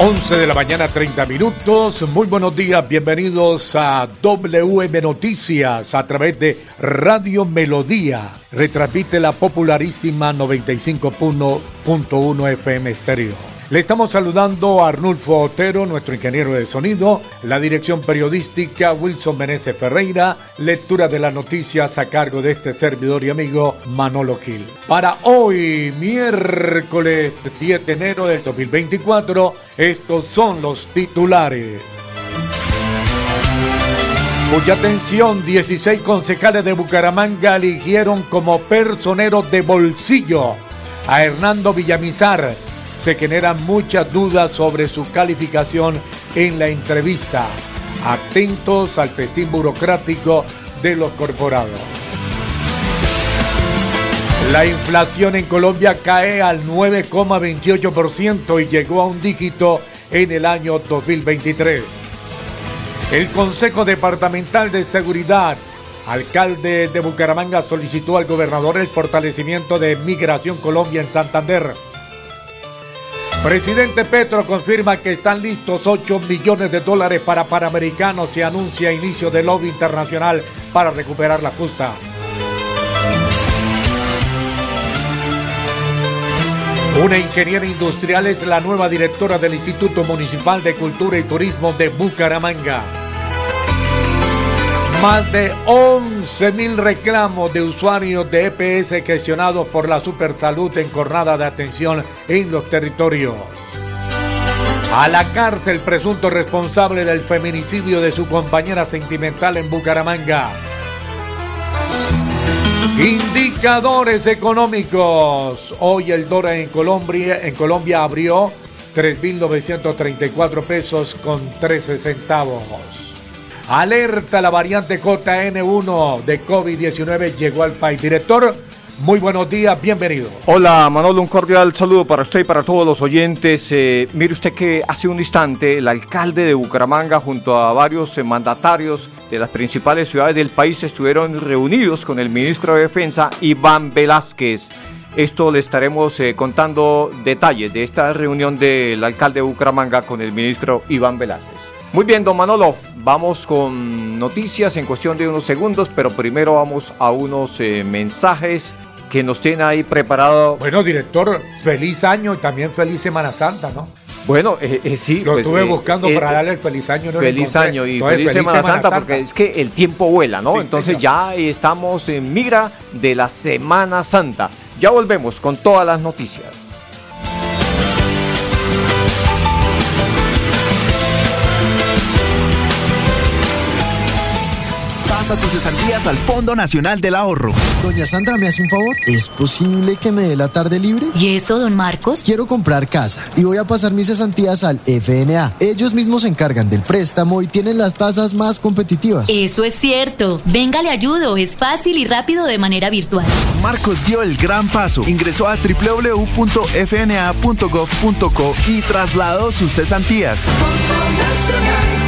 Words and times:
11 0.00 0.36
de 0.36 0.46
la 0.46 0.54
mañana, 0.54 0.86
30 0.86 1.26
minutos. 1.26 2.08
Muy 2.10 2.28
buenos 2.28 2.54
días, 2.54 2.88
bienvenidos 2.88 3.74
a 3.74 4.08
WM 4.22 5.02
Noticias 5.02 5.92
a 5.92 6.06
través 6.06 6.38
de 6.38 6.56
Radio 6.78 7.44
Melodía. 7.44 8.30
Retransmite 8.52 9.18
la 9.18 9.32
popularísima 9.32 10.32
95.1 10.32 12.52
FM 12.52 12.90
Estéreo. 12.92 13.57
Le 13.70 13.80
estamos 13.80 14.12
saludando 14.12 14.82
a 14.82 14.88
Arnulfo 14.88 15.40
Otero, 15.40 15.84
nuestro 15.84 16.14
ingeniero 16.14 16.54
de 16.54 16.64
sonido, 16.64 17.20
la 17.42 17.60
dirección 17.60 18.00
periodística 18.00 18.94
Wilson 18.94 19.36
Menezes 19.36 19.76
Ferreira, 19.76 20.38
lectura 20.56 21.06
de 21.06 21.18
las 21.18 21.34
noticias 21.34 21.98
a 21.98 22.06
cargo 22.06 22.40
de 22.40 22.52
este 22.52 22.72
servidor 22.72 23.24
y 23.24 23.28
amigo 23.28 23.76
Manolo 23.88 24.36
Gil. 24.36 24.64
Para 24.86 25.18
hoy, 25.24 25.92
miércoles 26.00 27.34
10 27.60 27.84
de 27.84 27.92
enero 27.92 28.26
del 28.26 28.42
2024, 28.42 29.54
estos 29.76 30.24
son 30.24 30.62
los 30.62 30.86
titulares. 30.86 31.82
Mucha 34.50 34.72
atención, 34.72 35.44
16 35.44 36.00
concejales 36.00 36.64
de 36.64 36.72
Bucaramanga 36.72 37.56
eligieron 37.56 38.22
como 38.22 38.60
personero 38.60 39.42
de 39.42 39.60
bolsillo 39.60 40.52
a 41.06 41.22
Hernando 41.22 41.74
Villamizar 41.74 42.67
se 43.00 43.14
generan 43.14 43.64
muchas 43.64 44.12
dudas 44.12 44.52
sobre 44.52 44.88
su 44.88 45.10
calificación 45.12 46.00
en 46.34 46.58
la 46.58 46.68
entrevista. 46.68 47.46
Atentos 48.04 48.98
al 48.98 49.08
festín 49.08 49.50
burocrático 49.50 50.44
de 50.82 50.96
los 50.96 51.12
corporados. 51.12 51.80
La 54.52 54.64
inflación 54.64 55.36
en 55.36 55.44
Colombia 55.44 55.98
cae 56.02 56.40
al 56.40 56.64
9,28% 56.64 58.62
y 58.62 58.66
llegó 58.66 59.02
a 59.02 59.06
un 59.06 59.20
dígito 59.20 59.80
en 60.10 60.32
el 60.32 60.46
año 60.46 60.78
2023. 60.78 61.82
El 63.12 63.26
Consejo 63.28 63.84
Departamental 63.84 64.70
de 64.70 64.84
Seguridad, 64.84 65.56
alcalde 66.06 66.88
de 66.88 67.00
Bucaramanga, 67.00 67.62
solicitó 67.62 68.16
al 68.16 68.24
gobernador 68.24 68.78
el 68.78 68.86
fortalecimiento 68.86 69.78
de 69.78 69.96
Migración 69.96 70.56
Colombia 70.58 71.02
en 71.02 71.08
Santander 71.08 71.74
Presidente 73.42 74.04
Petro 74.04 74.44
confirma 74.44 74.96
que 74.96 75.12
están 75.12 75.40
listos 75.40 75.86
8 75.86 76.20
millones 76.28 76.72
de 76.72 76.80
dólares 76.80 77.20
para 77.20 77.44
Panamericanos 77.44 78.36
y 78.36 78.42
anuncia 78.42 78.92
inicio 78.92 79.30
del 79.30 79.46
lobby 79.46 79.68
internacional 79.68 80.42
para 80.72 80.90
recuperar 80.90 81.42
la 81.42 81.50
justa. 81.52 81.94
Una 87.02 87.16
ingeniera 87.16 87.64
industrial 87.64 88.26
es 88.26 88.44
la 88.44 88.58
nueva 88.58 88.88
directora 88.88 89.38
del 89.38 89.54
Instituto 89.54 90.02
Municipal 90.02 90.62
de 90.64 90.74
Cultura 90.74 91.16
y 91.16 91.22
Turismo 91.22 91.72
de 91.72 91.90
Bucaramanga. 91.90 92.97
Más 95.02 95.30
de 95.30 95.52
11 95.64 96.52
mil 96.52 96.76
reclamos 96.76 97.52
de 97.52 97.62
usuarios 97.62 98.28
de 98.32 98.46
EPS 98.46 99.06
gestionados 99.06 99.68
por 99.68 99.88
la 99.88 100.00
Supersalud 100.00 100.76
en 100.76 100.90
jornada 100.90 101.38
de 101.38 101.44
atención 101.44 102.02
en 102.26 102.50
los 102.50 102.68
territorios. 102.68 103.36
A 104.92 105.06
la 105.06 105.32
cárcel 105.32 105.78
presunto 105.78 106.28
responsable 106.28 107.04
del 107.04 107.20
feminicidio 107.20 108.00
de 108.00 108.10
su 108.10 108.26
compañera 108.26 108.84
sentimental 108.84 109.56
en 109.56 109.70
Bucaramanga. 109.70 110.50
Indicadores 112.98 114.26
económicos. 114.26 115.76
Hoy 115.78 116.10
el 116.10 116.28
dólar 116.28 116.54
en 116.54 116.70
Colombia, 116.70 117.38
en 117.40 117.54
Colombia 117.54 118.02
abrió 118.02 118.50
3.934 118.96 120.62
pesos 120.64 121.14
con 121.22 121.48
13 121.60 122.00
centavos. 122.00 123.07
Alerta 123.68 124.40
la 124.40 124.48
variante 124.48 124.98
JN1 124.98 126.24
de 126.24 126.46
COVID-19 126.46 127.36
llegó 127.36 127.64
al 127.64 127.72
país. 127.72 128.00
Director, 128.00 128.54
muy 129.00 129.20
buenos 129.20 129.50
días, 129.50 129.78
bienvenido. 129.78 130.30
Hola 130.46 130.88
Manolo, 130.88 131.20
un 131.20 131.26
cordial 131.26 131.74
saludo 131.74 132.06
para 132.06 132.22
usted 132.22 132.40
y 132.40 132.44
para 132.44 132.62
todos 132.62 132.86
los 132.86 133.02
oyentes. 133.02 133.70
Eh, 133.70 134.08
mire 134.14 134.32
usted 134.32 134.54
que 134.54 134.82
hace 134.88 135.06
un 135.06 135.18
instante 135.18 135.76
el 135.76 135.86
alcalde 135.86 136.44
de 136.44 136.54
Bucaramanga 136.54 137.20
junto 137.20 137.58
a 137.58 137.74
varios 137.74 138.16
eh, 138.16 138.24
mandatarios 138.24 139.10
de 139.30 139.38
las 139.38 139.50
principales 139.50 140.08
ciudades 140.08 140.34
del 140.34 140.48
país 140.48 140.82
estuvieron 140.82 141.38
reunidos 141.38 142.06
con 142.06 142.18
el 142.18 142.30
ministro 142.30 142.74
de 142.74 142.82
Defensa 142.82 143.28
Iván 143.42 143.92
Velázquez. 143.92 144.70
Esto 145.14 145.52
le 145.52 145.58
estaremos 145.58 146.18
eh, 146.20 146.34
contando 146.34 147.10
detalles 147.22 147.70
de 147.74 147.82
esta 147.82 148.14
reunión 148.14 148.58
del 148.58 149.04
alcalde 149.04 149.40
de 149.40 149.42
Bucaramanga 149.42 150.00
con 150.00 150.22
el 150.22 150.32
ministro 150.32 150.84
Iván 150.88 151.18
Velázquez. 151.18 151.77
Muy 151.92 152.04
bien, 152.04 152.22
don 152.22 152.36
Manolo, 152.36 152.76
vamos 152.96 153.46
con 153.46 154.18
noticias 154.18 154.76
en 154.76 154.84
cuestión 154.84 155.16
de 155.16 155.26
unos 155.26 155.44
segundos, 155.44 155.88
pero 155.94 156.10
primero 156.10 156.54
vamos 156.54 156.92
a 156.98 157.10
unos 157.10 157.58
eh, 157.60 157.82
mensajes 157.82 158.74
que 159.10 159.22
nos 159.22 159.40
tiene 159.40 159.62
ahí 159.62 159.82
preparado. 159.82 160.56
Bueno, 160.56 160.82
director, 160.82 161.40
feliz 161.62 162.04
año 162.04 162.34
y 162.34 162.36
también 162.36 162.72
feliz 162.72 163.00
Semana 163.00 163.32
Santa, 163.32 163.72
¿no? 163.74 163.88
Bueno, 164.26 164.58
eh, 164.60 164.82
eh, 164.84 164.96
sí. 164.98 165.20
Lo 165.20 165.32
pues, 165.32 165.46
estuve 165.46 165.62
buscando 165.62 166.06
para 166.12 166.32
darle 166.32 166.50
el 166.52 166.58
feliz 166.58 166.90
año. 166.90 167.10
feliz 167.10 167.56
año 167.56 167.86
y 167.86 168.00
feliz, 168.00 168.32
Semana, 168.32 168.62
Santa, 168.62 168.90
porque 168.90 169.20
es 169.20 169.32
que 169.32 169.58
el 169.58 169.70
tiempo 169.70 170.10
vuela, 170.10 170.42
¿no? 170.42 170.60
Entonces 170.60 170.98
ya 170.98 171.34
estamos 171.34 172.06
en 172.10 172.34
migra 172.34 172.70
de 172.92 173.14
la 173.14 173.30
Semana 173.30 174.04
Santa. 174.04 174.50
Ya 174.78 174.90
volvemos 174.90 175.40
con 175.40 175.56
todas 175.56 175.86
las 175.86 176.00
noticias. 176.00 176.57
A 185.30 185.36
tus 185.36 185.50
cesantías 185.50 186.06
al 186.06 186.16
Fondo 186.16 186.56
Nacional 186.56 187.00
del 187.02 187.14
Ahorro. 187.14 187.52
Doña 187.82 188.06
Sandra, 188.06 188.38
¿me 188.38 188.48
hace 188.48 188.62
un 188.62 188.68
favor? 188.70 188.96
¿Es 189.06 189.28
posible 189.28 189.96
que 189.96 190.10
me 190.10 190.22
dé 190.22 190.36
la 190.36 190.48
tarde 190.48 190.78
libre? 190.78 191.06
¿Y 191.14 191.36
eso, 191.36 191.58
don 191.58 191.76
Marcos? 191.76 192.22
Quiero 192.24 192.46
comprar 192.46 192.88
casa 192.88 193.22
y 193.36 193.44
voy 193.44 193.58
a 193.58 193.64
pasar 193.64 193.92
mis 193.92 194.06
cesantías 194.06 194.64
al 194.64 194.80
FNA. 194.86 195.52
Ellos 195.60 195.92
mismos 195.92 196.22
se 196.22 196.28
encargan 196.28 196.70
del 196.70 196.80
préstamo 196.80 197.42
y 197.42 197.46
tienen 197.46 197.76
las 197.76 197.92
tasas 197.94 198.32
más 198.32 198.58
competitivas. 198.58 199.28
Eso 199.28 199.64
es 199.64 199.74
cierto. 199.74 200.40
Venga, 200.46 200.80
le 200.82 200.88
ayudo. 200.88 201.36
Es 201.36 201.56
fácil 201.56 201.98
y 201.98 202.06
rápido 202.06 202.46
de 202.46 202.56
manera 202.56 202.88
virtual. 202.88 203.26
Marcos 203.62 204.06
dio 204.06 204.22
el 204.22 204.36
gran 204.36 204.68
paso. 204.68 205.04
Ingresó 205.06 205.46
a 205.46 205.56
www.fna.gov.co 205.56 206.14
y 208.66 208.80
trasladó 208.82 209.52
sus 209.52 209.72
cesantías. 209.72 210.40
Fondo 210.40 210.94
Nacional 211.22 212.07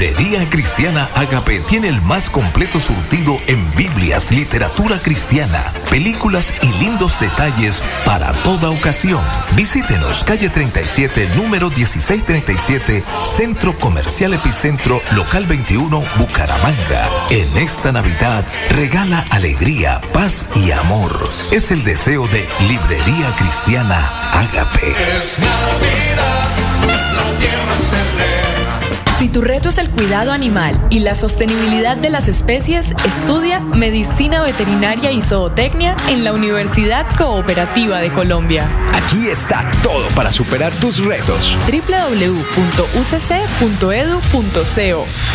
Librería 0.00 0.48
Cristiana 0.48 1.10
Agape 1.14 1.60
tiene 1.68 1.88
el 1.88 2.00
más 2.00 2.30
completo 2.30 2.80
surtido 2.80 3.38
en 3.46 3.70
Biblias, 3.74 4.30
literatura 4.30 4.98
cristiana, 4.98 5.74
películas 5.90 6.54
y 6.62 6.72
lindos 6.82 7.20
detalles 7.20 7.84
para 8.06 8.32
toda 8.32 8.70
ocasión. 8.70 9.20
Visítenos, 9.56 10.24
calle 10.24 10.48
37, 10.48 11.28
número 11.36 11.68
1637, 11.68 13.04
Centro 13.24 13.76
Comercial 13.78 14.32
Epicentro, 14.32 15.02
local 15.10 15.44
21, 15.44 16.02
Bucaramanga. 16.16 17.06
En 17.28 17.58
esta 17.58 17.92
Navidad, 17.92 18.46
regala 18.70 19.26
alegría, 19.28 20.00
paz 20.14 20.48
y 20.54 20.70
amor. 20.70 21.12
Es 21.52 21.70
el 21.72 21.84
deseo 21.84 22.26
de 22.28 22.48
Librería 22.70 23.36
Cristiana 23.36 24.30
Agape. 24.32 24.92
Es 25.18 25.38
Navidad, 25.40 26.56
la 27.14 27.38
tierra 27.38 27.76
se 27.76 28.79
tu 29.28 29.42
reto 29.42 29.68
es 29.68 29.78
el 29.78 29.90
cuidado 29.90 30.32
animal 30.32 30.80
y 30.90 31.00
la 31.00 31.14
sostenibilidad 31.14 31.96
de 31.96 32.10
las 32.10 32.28
especies, 32.28 32.94
estudia 33.04 33.60
Medicina 33.60 34.40
Veterinaria 34.42 35.12
y 35.12 35.20
Zootecnia 35.20 35.96
en 36.08 36.24
la 36.24 36.32
Universidad 36.32 37.06
Cooperativa 37.16 38.00
de 38.00 38.10
Colombia. 38.10 38.66
Aquí 38.94 39.28
está 39.28 39.70
todo 39.82 40.06
para 40.14 40.32
superar 40.32 40.72
tus 40.74 41.04
retos. 41.04 41.56
www.ucc.edu.co 41.66 42.60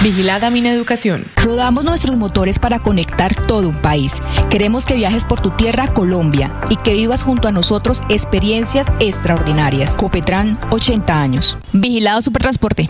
Vigilada 0.01 0.49
Mineducación. 0.49 1.25
Rodamos 1.43 1.83
nuestros 1.85 2.15
motores 2.15 2.59
para 2.59 2.79
conectar 2.79 3.35
todo 3.35 3.69
un 3.69 3.77
país. 3.77 4.21
Queremos 4.49 4.85
que 4.85 4.95
viajes 4.95 5.25
por 5.25 5.41
tu 5.41 5.51
tierra, 5.51 5.87
Colombia, 5.89 6.59
y 6.69 6.77
que 6.77 6.93
vivas 6.93 7.23
junto 7.23 7.47
a 7.47 7.51
nosotros 7.51 8.01
experiencias 8.09 8.87
extraordinarias. 8.99 9.97
Copetran, 9.97 10.59
80 10.71 11.21
años. 11.21 11.57
Vigilado 11.73 12.21
Supertransporte. 12.21 12.89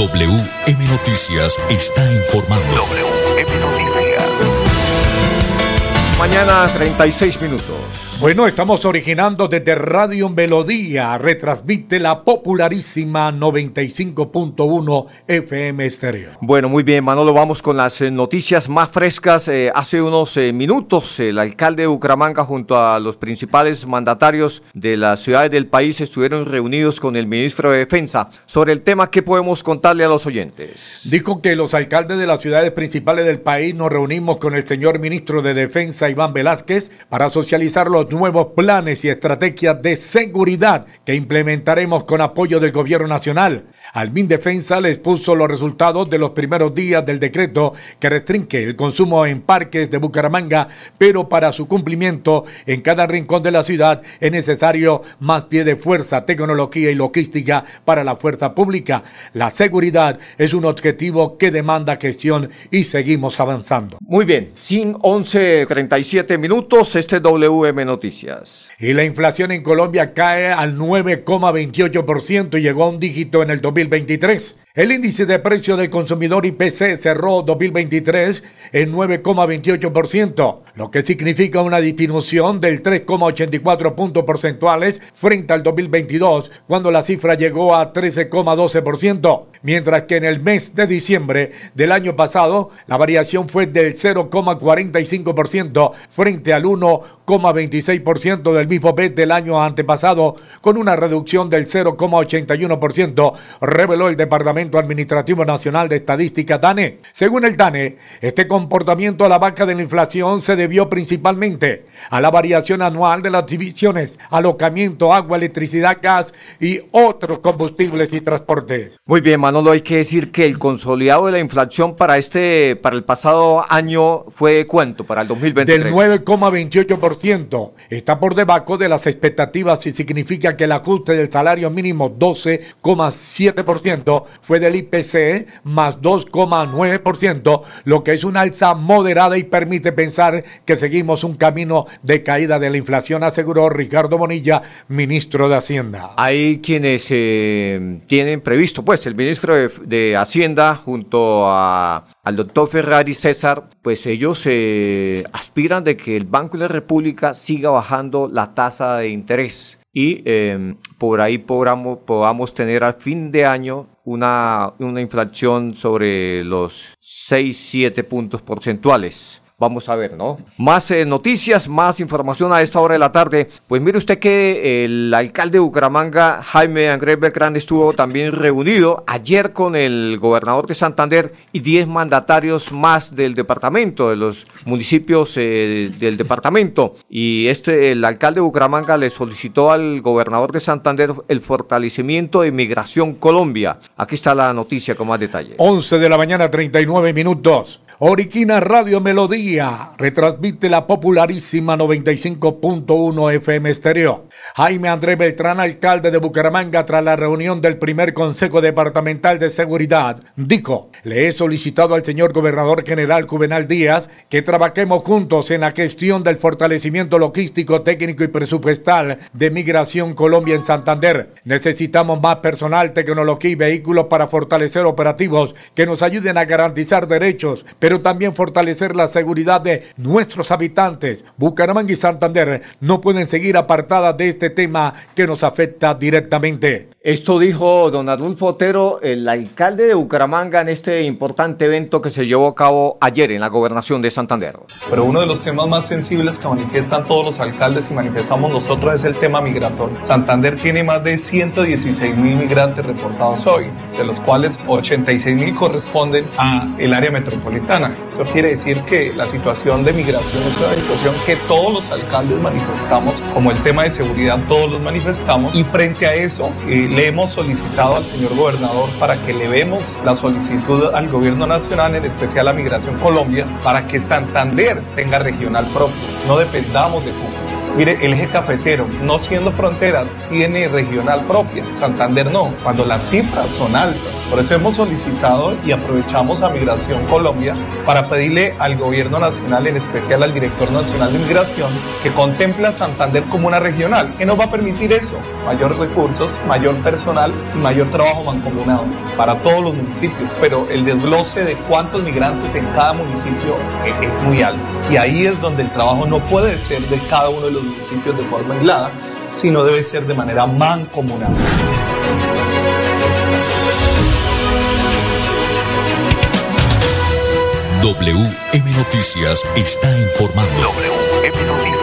WM 0.00 0.88
Noticias 0.88 1.58
está 1.68 2.10
informando. 2.10 2.86
Mañana 6.20 6.66
36 6.66 7.40
minutos. 7.40 8.18
Bueno, 8.20 8.46
estamos 8.46 8.84
originando 8.84 9.48
desde 9.48 9.74
Radio 9.74 10.28
Melodía. 10.28 11.16
Retransmite 11.16 11.98
la 11.98 12.22
popularísima 12.22 13.32
95.1 13.32 15.06
FM 15.26 15.86
Estéreo. 15.86 16.32
Bueno, 16.42 16.68
muy 16.68 16.82
bien, 16.82 17.02
Manolo. 17.02 17.32
Vamos 17.32 17.62
con 17.62 17.78
las 17.78 18.02
eh, 18.02 18.10
noticias 18.10 18.68
más 18.68 18.90
frescas. 18.90 19.48
Eh, 19.48 19.72
hace 19.74 20.02
unos 20.02 20.36
eh, 20.36 20.52
minutos, 20.52 21.18
el 21.20 21.38
alcalde 21.38 21.84
de 21.84 21.86
Bucaramanga, 21.86 22.44
junto 22.44 22.78
a 22.78 23.00
los 23.00 23.16
principales 23.16 23.86
mandatarios 23.86 24.62
de 24.74 24.98
las 24.98 25.20
ciudades 25.20 25.50
del 25.50 25.68
país, 25.68 26.02
estuvieron 26.02 26.44
reunidos 26.44 27.00
con 27.00 27.16
el 27.16 27.26
ministro 27.26 27.70
de 27.70 27.78
Defensa. 27.78 28.28
Sobre 28.44 28.74
el 28.74 28.82
tema, 28.82 29.10
¿qué 29.10 29.22
podemos 29.22 29.62
contarle 29.62 30.04
a 30.04 30.08
los 30.08 30.26
oyentes? 30.26 31.00
Dijo 31.04 31.40
que 31.40 31.56
los 31.56 31.72
alcaldes 31.72 32.18
de 32.18 32.26
las 32.26 32.40
ciudades 32.40 32.72
principales 32.72 33.24
del 33.24 33.40
país 33.40 33.74
nos 33.74 33.90
reunimos 33.90 34.36
con 34.36 34.54
el 34.54 34.66
señor 34.66 34.98
ministro 34.98 35.40
de 35.40 35.54
Defensa 35.54 36.09
Iván 36.10 36.32
Velázquez 36.32 36.90
para 37.08 37.30
socializar 37.30 37.88
los 37.88 38.10
nuevos 38.10 38.48
planes 38.54 39.04
y 39.04 39.08
estrategias 39.08 39.80
de 39.80 39.96
seguridad 39.96 40.86
que 41.04 41.14
implementaremos 41.14 42.04
con 42.04 42.20
apoyo 42.20 42.60
del 42.60 42.72
gobierno 42.72 43.08
nacional. 43.08 43.64
Al 43.92 44.12
Defensa 44.14 44.80
les 44.80 44.98
puso 44.98 45.34
los 45.34 45.50
resultados 45.50 46.08
de 46.08 46.18
los 46.18 46.30
primeros 46.30 46.74
días 46.74 47.04
del 47.04 47.18
decreto 47.18 47.74
que 47.98 48.08
restringe 48.08 48.62
el 48.62 48.76
consumo 48.76 49.26
en 49.26 49.40
parques 49.40 49.90
de 49.90 49.98
Bucaramanga, 49.98 50.68
pero 50.96 51.28
para 51.28 51.52
su 51.52 51.66
cumplimiento 51.66 52.44
en 52.66 52.82
cada 52.82 53.06
rincón 53.06 53.42
de 53.42 53.50
la 53.50 53.64
ciudad 53.64 54.02
es 54.20 54.30
necesario 54.30 55.02
más 55.18 55.46
pie 55.46 55.64
de 55.64 55.74
fuerza, 55.74 56.24
tecnología 56.24 56.90
y 56.90 56.94
logística 56.94 57.64
para 57.84 58.04
la 58.04 58.14
fuerza 58.14 58.54
pública. 58.54 59.02
La 59.32 59.50
seguridad 59.50 60.20
es 60.38 60.54
un 60.54 60.66
objetivo 60.66 61.36
que 61.36 61.50
demanda 61.50 61.96
gestión 61.96 62.50
y 62.70 62.84
seguimos 62.84 63.40
avanzando. 63.40 63.98
Muy 64.00 64.24
bien, 64.24 64.52
sin 64.60 64.94
11.37 64.94 66.38
minutos, 66.38 66.94
este 66.94 67.18
WM 67.18 67.84
Noticias. 67.84 68.68
Y 68.78 68.92
la 68.92 69.02
inflación 69.02 69.50
en 69.50 69.64
Colombia 69.64 70.14
cae 70.14 70.52
al 70.52 70.78
9,28% 70.78 72.56
y 72.58 72.62
llegó 72.62 72.84
a 72.84 72.88
un 72.88 73.00
dígito 73.00 73.42
en 73.42 73.50
el 73.50 73.60
2020 73.60 73.79
2023. 73.88 74.58
El 74.72 74.92
índice 74.92 75.26
de 75.26 75.40
precio 75.40 75.76
del 75.76 75.90
consumidor 75.90 76.46
IPC 76.46 76.96
cerró 76.96 77.42
2023 77.42 78.44
en 78.70 78.92
9,28%, 78.92 80.58
lo 80.76 80.92
que 80.92 81.04
significa 81.04 81.60
una 81.60 81.80
disminución 81.80 82.60
del 82.60 82.80
3,84 82.80 83.96
puntos 83.96 84.22
porcentuales 84.22 85.00
frente 85.12 85.54
al 85.54 85.64
2022, 85.64 86.52
cuando 86.68 86.92
la 86.92 87.02
cifra 87.02 87.34
llegó 87.34 87.74
a 87.74 87.92
13,12%, 87.92 89.46
mientras 89.62 90.04
que 90.04 90.18
en 90.18 90.24
el 90.24 90.38
mes 90.38 90.72
de 90.76 90.86
diciembre 90.86 91.50
del 91.74 91.90
año 91.90 92.14
pasado 92.14 92.70
la 92.86 92.96
variación 92.96 93.48
fue 93.48 93.66
del 93.66 93.96
0,45% 93.96 95.90
frente 96.10 96.52
al 96.52 96.62
1,26% 96.62 98.52
del 98.52 98.68
mismo 98.68 98.94
mes 98.94 99.16
del 99.16 99.32
año 99.32 99.60
antepasado, 99.60 100.36
con 100.60 100.76
una 100.76 100.94
reducción 100.94 101.50
del 101.50 101.66
0,81%, 101.66 103.32
reveló 103.70 104.08
el 104.08 104.16
Departamento 104.16 104.78
Administrativo 104.78 105.44
Nacional 105.44 105.88
de 105.88 105.96
Estadística 105.96 106.58
DANE. 106.58 106.98
Según 107.12 107.44
el 107.44 107.56
DANE, 107.56 107.96
este 108.20 108.46
comportamiento 108.46 109.24
a 109.24 109.28
la 109.28 109.38
vaca 109.38 109.64
de 109.64 109.74
la 109.74 109.82
inflación 109.82 110.42
se 110.42 110.56
debió 110.56 110.88
principalmente 110.88 111.86
a 112.10 112.20
la 112.20 112.30
variación 112.30 112.82
anual 112.82 113.22
de 113.22 113.30
las 113.30 113.46
divisiones, 113.46 114.18
alocamiento, 114.30 115.12
agua, 115.12 115.36
electricidad, 115.36 115.98
gas 116.02 116.34
y 116.60 116.80
otros 116.90 117.38
combustibles 117.38 118.12
y 118.12 118.20
transportes. 118.20 119.00
Muy 119.06 119.20
bien, 119.20 119.40
Manolo, 119.40 119.70
hay 119.70 119.82
que 119.82 119.96
decir 119.96 120.30
que 120.30 120.44
el 120.44 120.58
consolidado 120.58 121.26
de 121.26 121.32
la 121.32 121.38
inflación 121.38 121.96
para 121.96 122.18
este 122.18 122.76
para 122.76 122.96
el 122.96 123.04
pasado 123.04 123.64
año 123.68 124.24
fue 124.30 124.66
cuánto 124.66 125.04
para 125.04 125.22
el 125.22 125.28
2023? 125.28 125.84
Del 125.84 125.92
9,28%. 125.92 127.72
Está 127.88 128.18
por 128.18 128.34
debajo 128.34 128.76
de 128.76 128.88
las 128.88 129.06
expectativas 129.06 129.86
y 129.86 129.92
significa 129.92 130.56
que 130.56 130.64
el 130.64 130.72
ajuste 130.72 131.14
del 131.14 131.30
salario 131.30 131.70
mínimo 131.70 132.10
12,7% 132.10 133.59
fue 134.42 134.60
del 134.60 134.76
IPC 134.76 135.46
más 135.64 136.00
2,9%, 136.00 137.62
lo 137.84 138.04
que 138.04 138.12
es 138.12 138.24
una 138.24 138.40
alza 138.40 138.74
moderada 138.74 139.38
y 139.38 139.44
permite 139.44 139.92
pensar 139.92 140.44
que 140.64 140.76
seguimos 140.76 141.24
un 141.24 141.34
camino 141.34 141.86
de 142.02 142.22
caída 142.22 142.58
de 142.58 142.70
la 142.70 142.76
inflación, 142.76 143.22
aseguró 143.22 143.68
Ricardo 143.68 144.18
Bonilla, 144.18 144.62
ministro 144.88 145.48
de 145.48 145.56
Hacienda. 145.56 146.12
Hay 146.16 146.60
quienes 146.60 147.06
eh, 147.10 148.00
tienen 148.06 148.40
previsto, 148.40 148.84
pues 148.84 149.06
el 149.06 149.14
ministro 149.14 149.54
de, 149.56 150.16
Hacienda 150.16 150.76
junto 150.76 151.46
a, 151.46 152.04
al 152.22 152.36
doctor 152.36 152.68
Ferrari 152.68 153.14
César, 153.14 153.68
pues 153.82 154.06
ellos 154.06 154.42
eh, 154.46 155.24
aspiran 155.32 155.84
de 155.84 155.96
que 155.96 156.16
el 156.16 156.24
Banco 156.24 156.56
de 156.56 156.64
la 156.64 156.68
República 156.68 157.34
siga 157.34 157.70
bajando 157.70 158.28
la 158.32 158.54
tasa 158.54 158.98
de 158.98 159.08
interés 159.08 159.79
y 159.92 160.22
em, 160.24 160.76
por 160.98 161.20
ahí 161.20 161.38
podamos, 161.38 161.98
podamos 162.06 162.54
tener 162.54 162.84
al 162.84 162.94
fin 162.94 163.30
de 163.30 163.44
año 163.44 163.88
una, 164.04 164.72
una 164.78 165.00
inflación 165.00 165.74
sobre 165.74 166.44
los 166.44 166.84
6-7 167.00 168.04
puntos 168.04 168.42
porcentuales. 168.42 169.42
Vamos 169.60 169.90
a 169.90 169.94
ver, 169.94 170.16
¿no? 170.16 170.38
Más 170.56 170.90
eh, 170.90 171.04
noticias, 171.04 171.68
más 171.68 172.00
información 172.00 172.50
a 172.50 172.62
esta 172.62 172.80
hora 172.80 172.94
de 172.94 172.98
la 172.98 173.12
tarde. 173.12 173.50
Pues 173.68 173.82
mire 173.82 173.98
usted 173.98 174.18
que 174.18 174.86
el 174.86 175.12
alcalde 175.12 175.56
de 175.56 175.58
Bucaramanga, 175.58 176.42
Jaime 176.42 176.88
Andrés 176.88 177.20
Belgrán, 177.20 177.56
estuvo 177.56 177.92
también 177.92 178.32
reunido 178.32 179.04
ayer 179.06 179.52
con 179.52 179.76
el 179.76 180.16
gobernador 180.18 180.66
de 180.66 180.74
Santander 180.74 181.34
y 181.52 181.60
10 181.60 181.88
mandatarios 181.88 182.72
más 182.72 183.14
del 183.14 183.34
departamento, 183.34 184.08
de 184.08 184.16
los 184.16 184.46
municipios 184.64 185.36
eh, 185.36 185.90
del 185.98 186.16
departamento. 186.16 186.94
Y 187.10 187.46
este, 187.48 187.92
el 187.92 188.02
alcalde 188.06 188.36
de 188.36 188.46
Bucaramanga 188.46 188.96
le 188.96 189.10
solicitó 189.10 189.72
al 189.72 190.00
gobernador 190.00 190.52
de 190.52 190.60
Santander 190.60 191.12
el 191.28 191.42
fortalecimiento 191.42 192.40
de 192.40 192.50
Migración 192.50 193.12
Colombia. 193.12 193.78
Aquí 193.98 194.14
está 194.14 194.34
la 194.34 194.54
noticia 194.54 194.94
con 194.94 195.08
más 195.08 195.20
detalle. 195.20 195.56
11 195.58 195.98
de 195.98 196.08
la 196.08 196.16
mañana, 196.16 196.50
39 196.50 197.12
minutos. 197.12 197.82
Oriquina 198.02 198.60
Radio 198.60 198.98
Melodía 198.98 199.90
retransmite 199.98 200.70
la 200.70 200.86
popularísima 200.86 201.76
95.1 201.76 203.34
FM 203.34 203.68
Estéreo. 203.68 204.24
Jaime 204.56 204.88
Andrés 204.88 205.18
Beltrán, 205.18 205.60
alcalde 205.60 206.10
de 206.10 206.16
Bucaramanga, 206.16 206.86
tras 206.86 207.04
la 207.04 207.14
reunión 207.14 207.60
del 207.60 207.76
primer 207.76 208.14
Consejo 208.14 208.62
Departamental 208.62 209.38
de 209.38 209.50
Seguridad, 209.50 210.22
dijo: 210.34 210.88
Le 211.02 211.28
he 211.28 211.32
solicitado 211.32 211.94
al 211.94 212.02
señor 212.02 212.32
gobernador 212.32 212.86
general 212.86 213.26
Juvenal 213.26 213.68
Díaz 213.68 214.08
que 214.30 214.40
trabajemos 214.40 215.02
juntos 215.02 215.50
en 215.50 215.60
la 215.60 215.72
gestión 215.72 216.22
del 216.22 216.38
fortalecimiento 216.38 217.18
logístico, 217.18 217.82
técnico 217.82 218.24
y 218.24 218.28
presupuestal 218.28 219.18
de 219.34 219.50
Migración 219.50 220.14
Colombia 220.14 220.54
en 220.54 220.64
Santander. 220.64 221.34
Necesitamos 221.44 222.18
más 222.22 222.36
personal, 222.36 222.94
tecnología 222.94 223.50
y 223.50 223.56
vehículos 223.56 224.06
para 224.06 224.28
fortalecer 224.28 224.86
operativos 224.86 225.54
que 225.74 225.84
nos 225.84 226.02
ayuden 226.02 226.38
a 226.38 226.46
garantizar 226.46 227.06
derechos, 227.06 227.66
pero 227.78 227.89
pero 227.90 228.02
también 228.02 228.32
fortalecer 228.32 228.94
la 228.94 229.08
seguridad 229.08 229.60
de 229.60 229.88
nuestros 229.96 230.52
habitantes. 230.52 231.24
Bucaramanga 231.36 231.92
y 231.92 231.96
Santander 231.96 232.62
no 232.78 233.00
pueden 233.00 233.26
seguir 233.26 233.56
apartadas 233.56 234.16
de 234.16 234.28
este 234.28 234.48
tema 234.48 234.94
que 235.16 235.26
nos 235.26 235.42
afecta 235.42 235.92
directamente. 235.94 236.86
Esto 237.02 237.40
dijo 237.40 237.90
don 237.90 238.08
Adolfo 238.08 238.46
Otero, 238.46 239.00
el 239.02 239.28
alcalde 239.28 239.86
de 239.86 239.94
Bucaramanga, 239.94 240.60
en 240.60 240.68
este 240.68 241.02
importante 241.02 241.64
evento 241.64 242.00
que 242.00 242.10
se 242.10 242.26
llevó 242.26 242.46
a 242.46 242.54
cabo 242.54 242.96
ayer 243.00 243.32
en 243.32 243.40
la 243.40 243.48
gobernación 243.48 244.02
de 244.02 244.10
Santander. 244.12 244.60
Pero 244.88 245.04
uno 245.04 245.18
de 245.20 245.26
los 245.26 245.40
temas 245.40 245.66
más 245.66 245.88
sensibles 245.88 246.38
que 246.38 246.46
manifiestan 246.46 247.08
todos 247.08 247.24
los 247.24 247.40
alcaldes 247.40 247.90
y 247.90 247.94
manifestamos 247.94 248.52
nosotros 248.52 248.94
es 248.94 249.04
el 249.04 249.16
tema 249.16 249.40
migratorio. 249.40 249.96
Santander 250.04 250.60
tiene 250.60 250.84
más 250.84 251.02
de 251.02 251.18
116 251.18 252.16
mil 252.18 252.36
migrantes 252.36 252.86
reportados 252.86 253.46
hoy, 253.46 253.64
de 253.96 254.04
los 254.04 254.20
cuales 254.20 254.60
86 254.68 255.34
mil 255.34 255.54
corresponden 255.56 256.24
a 256.36 256.68
el 256.78 256.94
área 256.94 257.10
metropolitana. 257.10 257.79
Eso 257.88 258.24
quiere 258.24 258.48
decir 258.48 258.80
que 258.82 259.12
la 259.16 259.26
situación 259.26 259.84
de 259.84 259.92
migración 259.92 260.42
es 260.42 260.56
una 260.58 260.74
situación 260.74 261.14
que 261.26 261.36
todos 261.48 261.72
los 261.72 261.90
alcaldes 261.90 262.38
manifestamos, 262.40 263.22
como 263.32 263.50
el 263.50 263.58
tema 263.62 263.84
de 263.84 263.90
seguridad 263.90 264.38
todos 264.48 264.70
los 264.70 264.80
manifestamos, 264.80 265.54
y 265.54 265.64
frente 265.64 266.06
a 266.06 266.14
eso 266.14 266.50
eh, 266.68 266.88
le 266.90 267.08
hemos 267.08 267.32
solicitado 267.32 267.96
al 267.96 268.04
señor 268.04 268.34
gobernador 268.36 268.88
para 268.98 269.16
que 269.24 269.32
le 269.32 269.48
vemos 269.48 269.96
la 270.04 270.14
solicitud 270.14 270.94
al 270.94 271.08
gobierno 271.08 271.46
nacional, 271.46 271.94
en 271.94 272.04
especial 272.04 272.48
a 272.48 272.52
Migración 272.52 272.98
Colombia, 272.98 273.46
para 273.62 273.86
que 273.86 274.00
Santander 274.00 274.82
tenga 274.94 275.18
regional 275.18 275.66
propio, 275.66 275.94
no 276.26 276.38
dependamos 276.38 277.04
de 277.04 277.12
Cuba. 277.12 277.59
Mire, 277.76 277.98
el 278.02 278.12
eje 278.12 278.26
cafetero, 278.26 278.86
no 279.04 279.18
siendo 279.18 279.52
frontera, 279.52 280.04
tiene 280.28 280.68
regional 280.68 281.22
propia. 281.24 281.64
Santander 281.78 282.30
no, 282.30 282.52
cuando 282.62 282.84
las 282.84 283.08
cifras 283.08 283.50
son 283.50 283.74
altas. 283.74 284.00
Por 284.28 284.38
eso 284.38 284.54
hemos 284.54 284.74
solicitado 284.74 285.54
y 285.64 285.72
aprovechamos 285.72 286.42
a 286.42 286.50
Migración 286.50 287.04
Colombia 287.06 287.54
para 287.86 288.06
pedirle 288.06 288.54
al 288.58 288.76
gobierno 288.76 289.18
nacional, 289.18 289.66
en 289.66 289.76
especial 289.76 290.22
al 290.22 290.34
director 290.34 290.70
nacional 290.72 291.12
de 291.12 291.18
migración, 291.20 291.70
que 292.02 292.10
contemple 292.12 292.66
a 292.66 292.72
Santander 292.72 293.22
como 293.24 293.48
una 293.48 293.60
regional. 293.60 294.12
¿Qué 294.18 294.26
nos 294.26 294.38
va 294.38 294.44
a 294.44 294.50
permitir 294.50 294.92
eso? 294.92 295.14
Mayor 295.46 295.78
recursos, 295.78 296.38
mayor 296.46 296.74
personal 296.76 297.32
y 297.54 297.58
mayor 297.58 297.88
trabajo 297.90 298.24
mancomunado 298.24 298.84
para 299.16 299.36
todos 299.38 299.62
los 299.62 299.74
municipios. 299.74 300.36
Pero 300.40 300.66
el 300.70 300.84
desglose 300.84 301.44
de 301.44 301.54
cuántos 301.68 302.02
migrantes 302.02 302.54
en 302.54 302.66
cada 302.74 302.92
municipio 302.92 303.56
es 304.02 304.20
muy 304.22 304.42
alto. 304.42 304.60
Y 304.90 304.96
ahí 304.96 305.26
es 305.26 305.40
donde 305.40 305.62
el 305.62 305.70
trabajo 305.70 306.06
no 306.06 306.18
puede 306.18 306.58
ser 306.58 306.80
de 306.82 306.98
cada 307.08 307.28
uno 307.30 307.46
de 307.46 307.52
los 307.52 307.59
municipios 307.62 308.16
de 308.16 308.24
forma 308.24 308.54
aislada, 308.54 308.90
sino 309.32 309.64
debe 309.64 309.82
ser 309.82 310.06
de 310.06 310.14
manera 310.14 310.46
mancomunada. 310.46 311.36
WM 317.82 318.70
Noticias 318.76 319.44
está 319.56 319.98
informando. 319.98 320.62
WM 320.62 321.46
Noticias. 321.46 321.80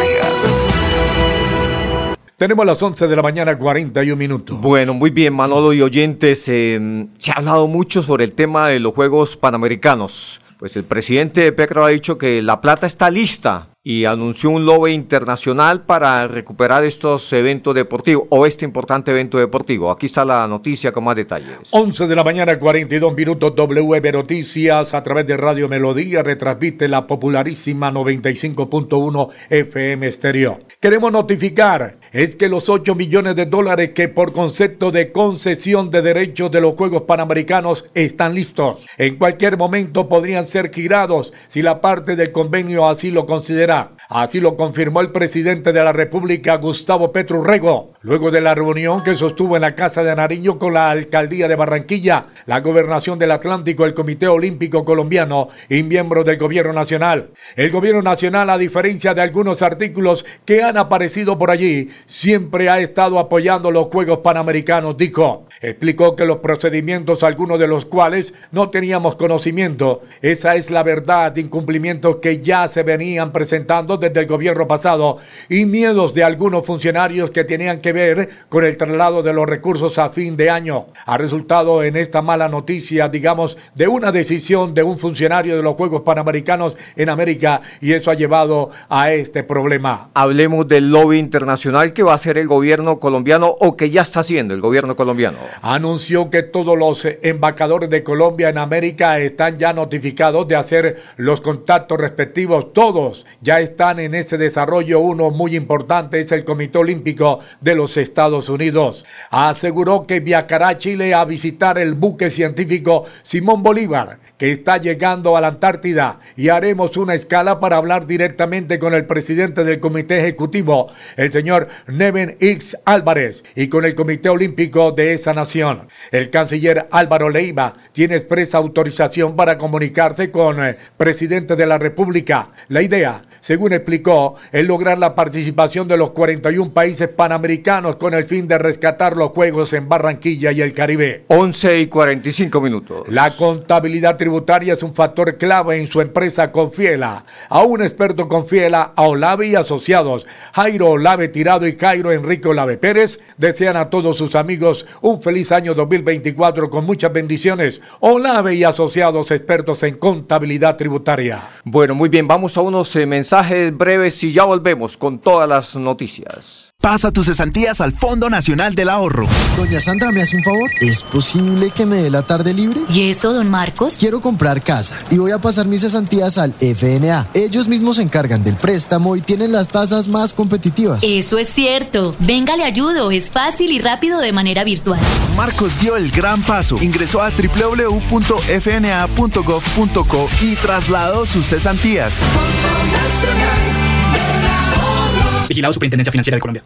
Tenemos 2.37 2.67
las 2.67 2.83
11 2.83 3.07
de 3.07 3.15
la 3.15 3.23
mañana, 3.23 3.57
41 3.57 4.15
minutos. 4.15 4.61
Bueno, 4.61 4.93
muy 4.93 5.09
bien, 5.09 5.33
Manolo 5.33 5.73
y 5.73 5.81
oyentes. 5.81 6.45
Eh, 6.49 7.07
se 7.17 7.31
ha 7.31 7.35
hablado 7.35 7.65
mucho 7.65 8.03
sobre 8.03 8.25
el 8.25 8.33
tema 8.33 8.67
de 8.67 8.79
los 8.79 8.93
Juegos 8.93 9.37
Panamericanos. 9.37 10.39
Pues 10.59 10.75
el 10.75 10.83
presidente 10.83 11.41
de 11.41 11.51
Petro 11.51 11.83
ha 11.83 11.89
dicho 11.89 12.19
que 12.19 12.43
la 12.43 12.61
plata 12.61 12.85
está 12.85 13.09
lista 13.09 13.69
y 13.89 14.03
anunció 14.03 14.49
un 14.49 14.65
lobe 14.65 14.91
internacional 14.91 15.83
para 15.83 16.27
recuperar 16.27 16.83
estos 16.83 17.31
eventos 17.31 17.73
deportivos 17.73 18.27
o 18.31 18.45
este 18.45 18.65
importante 18.65 19.11
evento 19.11 19.37
deportivo. 19.37 19.89
Aquí 19.89 20.07
está 20.07 20.25
la 20.25 20.45
noticia 20.45 20.91
con 20.91 21.05
más 21.05 21.15
detalles. 21.15 21.69
11 21.71 22.05
de 22.05 22.13
la 22.13 22.25
mañana, 22.25 22.59
42 22.59 23.15
minutos, 23.15 23.55
WB 23.55 24.11
Noticias 24.11 24.93
a 24.93 25.01
través 25.01 25.25
de 25.25 25.37
Radio 25.37 25.69
Melodía 25.69 26.21
retransmite 26.21 26.89
la 26.89 27.07
popularísima 27.07 27.89
95.1 27.89 29.29
FM 29.51 30.07
Estéreo. 30.07 30.59
Queremos 30.81 31.09
notificar 31.09 31.95
es 32.11 32.35
que 32.35 32.49
los 32.49 32.69
8 32.69 32.95
millones 32.95 33.35
de 33.35 33.45
dólares 33.45 33.91
que 33.93 34.07
por 34.07 34.33
concepto 34.33 34.91
de 34.91 35.11
concesión 35.11 35.89
de 35.89 36.01
derechos 36.01 36.51
de 36.51 36.61
los 36.61 36.75
Juegos 36.75 37.03
Panamericanos 37.03 37.85
están 37.93 38.35
listos. 38.35 38.85
En 38.97 39.17
cualquier 39.17 39.57
momento 39.57 40.07
podrían 40.07 40.47
ser 40.47 40.71
girados 40.73 41.33
si 41.47 41.61
la 41.61 41.81
parte 41.81 42.15
del 42.15 42.31
convenio 42.31 42.87
así 42.87 43.11
lo 43.11 43.25
considera. 43.25 43.91
Así 44.09 44.39
lo 44.39 44.55
confirmó 44.55 45.01
el 45.01 45.11
presidente 45.11 45.73
de 45.73 45.83
la 45.83 45.91
República, 45.91 46.55
Gustavo 46.55 47.11
Petro 47.11 47.43
Rego, 47.43 47.93
luego 48.01 48.31
de 48.31 48.39
la 48.39 48.55
reunión 48.55 49.03
que 49.03 49.15
sostuvo 49.15 49.55
en 49.55 49.63
la 49.63 49.75
Casa 49.75 50.03
de 50.03 50.15
Nariño 50.15 50.57
con 50.57 50.73
la 50.73 50.89
Alcaldía 50.89 51.47
de 51.47 51.55
Barranquilla, 51.55 52.27
la 52.45 52.61
Gobernación 52.61 53.19
del 53.19 53.31
Atlántico, 53.31 53.85
el 53.85 53.93
Comité 53.93 54.27
Olímpico 54.27 54.85
Colombiano 54.85 55.49
y 55.69 55.83
miembros 55.83 56.25
del 56.25 56.37
Gobierno 56.37 56.71
Nacional. 56.71 57.31
El 57.55 57.71
Gobierno 57.71 58.01
Nacional, 58.01 58.49
a 58.49 58.57
diferencia 58.57 59.13
de 59.13 59.21
algunos 59.21 59.61
artículos 59.61 60.25
que 60.45 60.63
han 60.63 60.77
aparecido 60.77 61.37
por 61.37 61.51
allí, 61.51 61.89
siempre 62.05 62.69
ha 62.69 62.79
estado 62.79 63.19
apoyando 63.19 63.71
los 63.71 63.87
Juegos 63.87 64.19
Panamericanos, 64.19 64.97
dijo. 64.97 65.45
Explicó 65.61 66.15
que 66.15 66.25
los 66.25 66.37
procedimientos, 66.37 67.23
algunos 67.23 67.59
de 67.59 67.67
los 67.67 67.85
cuales 67.85 68.33
no 68.51 68.69
teníamos 68.69 69.15
conocimiento, 69.15 70.03
esa 70.21 70.55
es 70.55 70.69
la 70.69 70.83
verdad, 70.83 71.35
incumplimientos 71.35 72.17
que 72.17 72.41
ya 72.41 72.67
se 72.67 72.83
venían 72.83 73.31
presentando 73.31 73.97
desde 73.97 74.19
el 74.19 74.27
gobierno 74.27 74.67
pasado 74.67 75.17
y 75.49 75.65
miedos 75.65 76.13
de 76.13 76.23
algunos 76.23 76.65
funcionarios 76.65 77.31
que 77.31 77.43
tenían 77.43 77.81
que 77.81 77.91
ver 77.91 78.29
con 78.49 78.63
el 78.63 78.77
traslado 78.77 79.23
de 79.23 79.33
los 79.33 79.47
recursos 79.47 79.97
a 79.97 80.09
fin 80.09 80.37
de 80.37 80.49
año. 80.49 80.87
Ha 81.05 81.17
resultado 81.17 81.83
en 81.83 81.95
esta 81.95 82.21
mala 82.21 82.49
noticia, 82.49 83.09
digamos, 83.09 83.57
de 83.73 83.87
una 83.87 84.11
decisión 84.11 84.73
de 84.73 84.83
un 84.83 84.97
funcionario 84.97 85.57
de 85.57 85.63
los 85.63 85.75
Juegos 85.75 86.03
Panamericanos 86.03 86.77
en 86.95 87.09
América 87.09 87.61
y 87.81 87.93
eso 87.93 88.11
ha 88.11 88.15
llevado 88.15 88.69
a 88.89 89.11
este 89.11 89.43
problema. 89.43 90.09
Hablemos 90.13 90.67
del 90.67 90.91
lobby 90.91 91.17
internacional 91.17 91.86
que 91.93 92.03
va 92.03 92.13
a 92.13 92.15
hacer 92.15 92.37
el 92.37 92.47
gobierno 92.47 92.99
colombiano 92.99 93.55
o 93.59 93.75
que 93.75 93.89
ya 93.89 94.01
está 94.01 94.21
haciendo 94.21 94.53
el 94.53 94.61
gobierno 94.61 94.95
colombiano 94.95 95.37
anunció 95.61 96.29
que 96.29 96.43
todos 96.43 96.77
los 96.77 97.07
embajadores 97.21 97.89
de 97.89 98.03
Colombia 98.03 98.49
en 98.49 98.57
América 98.57 99.19
están 99.19 99.57
ya 99.57 99.73
notificados 99.73 100.47
de 100.47 100.55
hacer 100.55 101.01
los 101.17 101.41
contactos 101.41 101.99
respectivos. 101.99 102.73
Todos 102.73 103.25
ya 103.41 103.59
están 103.59 103.99
en 103.99 104.15
ese 104.15 104.37
desarrollo. 104.37 104.99
Uno 104.99 105.31
muy 105.31 105.55
importante 105.55 106.19
es 106.19 106.31
el 106.31 106.43
Comité 106.43 106.77
Olímpico 106.77 107.39
de 107.61 107.75
los 107.75 107.97
Estados 107.97 108.49
Unidos. 108.49 109.05
Aseguró 109.29 110.05
que 110.05 110.19
viajará 110.19 110.69
a 110.69 110.77
Chile 110.77 111.13
a 111.13 111.25
visitar 111.25 111.77
el 111.77 111.93
buque 111.93 112.29
científico 112.29 113.05
Simón 113.23 113.63
Bolívar, 113.63 114.19
que 114.37 114.51
está 114.51 114.77
llegando 114.77 115.35
a 115.35 115.41
la 115.41 115.47
Antártida, 115.47 116.19
y 116.35 116.49
haremos 116.49 116.97
una 116.97 117.15
escala 117.15 117.59
para 117.59 117.77
hablar 117.77 118.05
directamente 118.05 118.79
con 118.79 118.93
el 118.93 119.05
presidente 119.05 119.63
del 119.63 119.79
Comité 119.79 120.19
Ejecutivo, 120.19 120.91
el 121.15 121.31
señor 121.31 121.67
Neven 121.87 122.37
X 122.39 122.77
Álvarez, 122.85 123.43
y 123.55 123.67
con 123.67 123.85
el 123.85 123.95
Comité 123.95 124.29
Olímpico 124.29 124.91
de 124.91 125.13
esa 125.13 125.33
nación. 125.33 125.87
El 126.11 126.29
canciller 126.29 126.87
Álvaro 126.91 127.29
Leiva 127.29 127.75
tiene 127.93 128.15
expresa 128.15 128.57
autorización 128.57 129.35
para 129.35 129.57
comunicarse 129.57 130.31
con 130.31 130.63
el 130.63 130.77
presidente 130.97 131.55
de 131.55 131.65
la 131.65 131.77
República. 131.77 132.49
La 132.67 132.81
idea, 132.81 133.23
según 133.41 133.73
explicó, 133.73 134.35
es 134.51 134.65
lograr 134.65 134.97
la 134.97 135.15
participación 135.15 135.87
de 135.87 135.97
los 135.97 136.11
41 136.11 136.71
países 136.71 137.07
panamericanos 137.07 137.97
con 137.97 138.13
el 138.13 138.25
fin 138.25 138.47
de 138.47 138.57
rescatar 138.57 139.15
los 139.15 139.31
Juegos 139.31 139.73
en 139.73 139.87
Barranquilla 139.87 140.51
y 140.51 140.61
el 140.61 140.73
Caribe. 140.73 141.23
11 141.27 141.79
y 141.81 141.87
45 141.87 142.61
minutos. 142.61 143.07
La 143.09 143.31
contabilidad 143.31 144.17
tributaria 144.17 144.73
es 144.73 144.83
un 144.83 144.93
factor 144.93 145.37
clave 145.37 145.77
en 145.77 145.87
su 145.87 146.01
empresa 146.01 146.51
Confiela. 146.51 147.25
A 147.49 147.61
un 147.63 147.81
experto 147.81 148.27
Confiela, 148.27 148.93
a 148.95 149.03
Olave 149.03 149.47
y 149.47 149.55
asociados, 149.55 150.25
Jairo 150.53 150.91
Olave 150.91 151.27
Tirado 151.27 151.67
y 151.67 151.77
Jairo 151.77 152.11
Enrique 152.11 152.47
Olave 152.47 152.77
Pérez, 152.77 153.19
desean 153.37 153.77
a 153.77 153.89
todos 153.89 154.17
sus 154.17 154.35
amigos 154.35 154.85
un 155.01 155.21
feliz 155.21 155.51
año 155.51 155.73
2024 155.73 156.69
con 156.69 156.85
muchas 156.85 157.13
bendiciones. 157.13 157.81
Olave 157.99 158.55
y 158.55 158.63
asociados 158.63 159.31
expertos 159.31 159.83
en 159.83 159.97
contabilidad 159.97 160.77
tributaria. 160.77 161.43
Bueno, 161.63 161.95
muy 161.95 162.09
bien, 162.09 162.27
vamos 162.27 162.57
a 162.57 162.61
unos 162.61 162.95
eh, 162.95 163.05
mensajes 163.05 163.26
breves 163.71 164.23
y 164.23 164.31
ya 164.31 164.43
volvemos 164.45 164.97
con 164.97 165.19
todas 165.19 165.47
las 165.47 165.75
noticias. 165.75 166.69
Pasa 166.87 167.11
tus 167.11 167.25
cesantías 167.25 167.81
al 167.81 167.91
Fondo 167.91 168.29
Nacional 168.29 168.73
del 168.73 168.87
Ahorro. 168.87 169.27
Doña 169.57 169.81
Sandra, 169.81 170.13
¿me 170.13 170.21
hace 170.21 170.37
un 170.37 170.43
favor? 170.43 170.71
¿Es 170.79 171.03
posible 171.03 171.69
que 171.71 171.85
me 171.85 171.97
dé 171.97 172.09
la 172.09 172.21
tarde 172.21 172.53
libre? 172.53 172.79
¿Y 172.87 173.09
eso, 173.09 173.33
don 173.33 173.49
Marcos? 173.49 173.97
Quiero 173.99 174.21
comprar 174.21 174.63
casa 174.63 174.95
y 175.11 175.17
voy 175.17 175.31
a 175.33 175.37
pasar 175.37 175.65
mis 175.67 175.81
cesantías 175.81 176.37
al 176.37 176.55
FNA. 176.61 177.27
Ellos 177.33 177.67
mismos 177.67 177.97
se 177.97 178.03
encargan 178.03 178.41
del 178.41 178.55
préstamo 178.55 179.17
y 179.17 179.21
tienen 179.21 179.51
las 179.51 179.67
tasas 179.67 180.07
más 180.07 180.31
competitivas. 180.31 181.03
Eso 181.03 181.37
es 181.37 181.49
cierto. 181.49 182.15
Venga, 182.19 182.55
le 182.55 182.63
ayudo. 182.63 183.11
Es 183.11 183.29
fácil 183.31 183.73
y 183.73 183.79
rápido 183.79 184.21
de 184.21 184.31
manera 184.31 184.63
virtual. 184.63 185.01
Marcos 185.35 185.77
dio 185.81 185.97
el 185.97 186.09
gran 186.09 186.41
paso. 186.41 186.81
Ingresó 186.81 187.21
a 187.21 187.31
www.fna.gov.co 187.31 188.09
y 190.41 190.55
trasladó 190.55 191.25
sus 191.25 191.47
cesantías. 191.47 192.13
Vigilado 195.47 195.73
Superintendencia 195.73 196.11
Financiera 196.11 196.35
de 196.35 196.41
Colombia. 196.41 196.63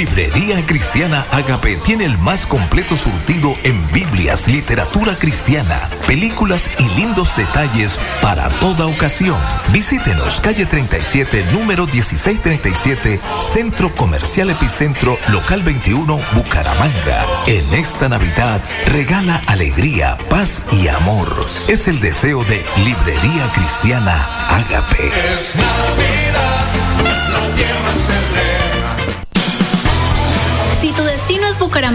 Librería 0.09 0.65
Cristiana 0.65 1.23
Agape 1.29 1.75
tiene 1.85 2.05
el 2.05 2.17
más 2.17 2.47
completo 2.47 2.97
surtido 2.97 3.55
en 3.63 3.91
Biblias, 3.91 4.47
literatura 4.47 5.15
cristiana, 5.15 5.87
películas 6.07 6.71
y 6.79 6.99
lindos 6.99 7.35
detalles 7.35 7.99
para 8.19 8.49
toda 8.49 8.87
ocasión. 8.87 9.37
Visítenos 9.71 10.41
calle 10.41 10.65
37, 10.65 11.45
número 11.51 11.85
1637, 11.85 13.19
Centro 13.39 13.93
Comercial 13.93 14.49
Epicentro, 14.49 15.15
local 15.27 15.61
21, 15.61 16.19
Bucaramanga. 16.33 17.25
En 17.45 17.71
esta 17.75 18.09
Navidad, 18.09 18.61
regala 18.87 19.43
alegría, 19.45 20.17
paz 20.27 20.63
y 20.71 20.87
amor. 20.87 21.47
Es 21.67 21.87
el 21.87 21.99
deseo 21.99 22.43
de 22.45 22.65
Librería 22.83 23.51
Cristiana 23.53 24.47
Agape. 24.49 25.07
Es 25.35 25.55
Navidad, 25.55 26.65
la 27.31 27.55
tierra 27.55 28.58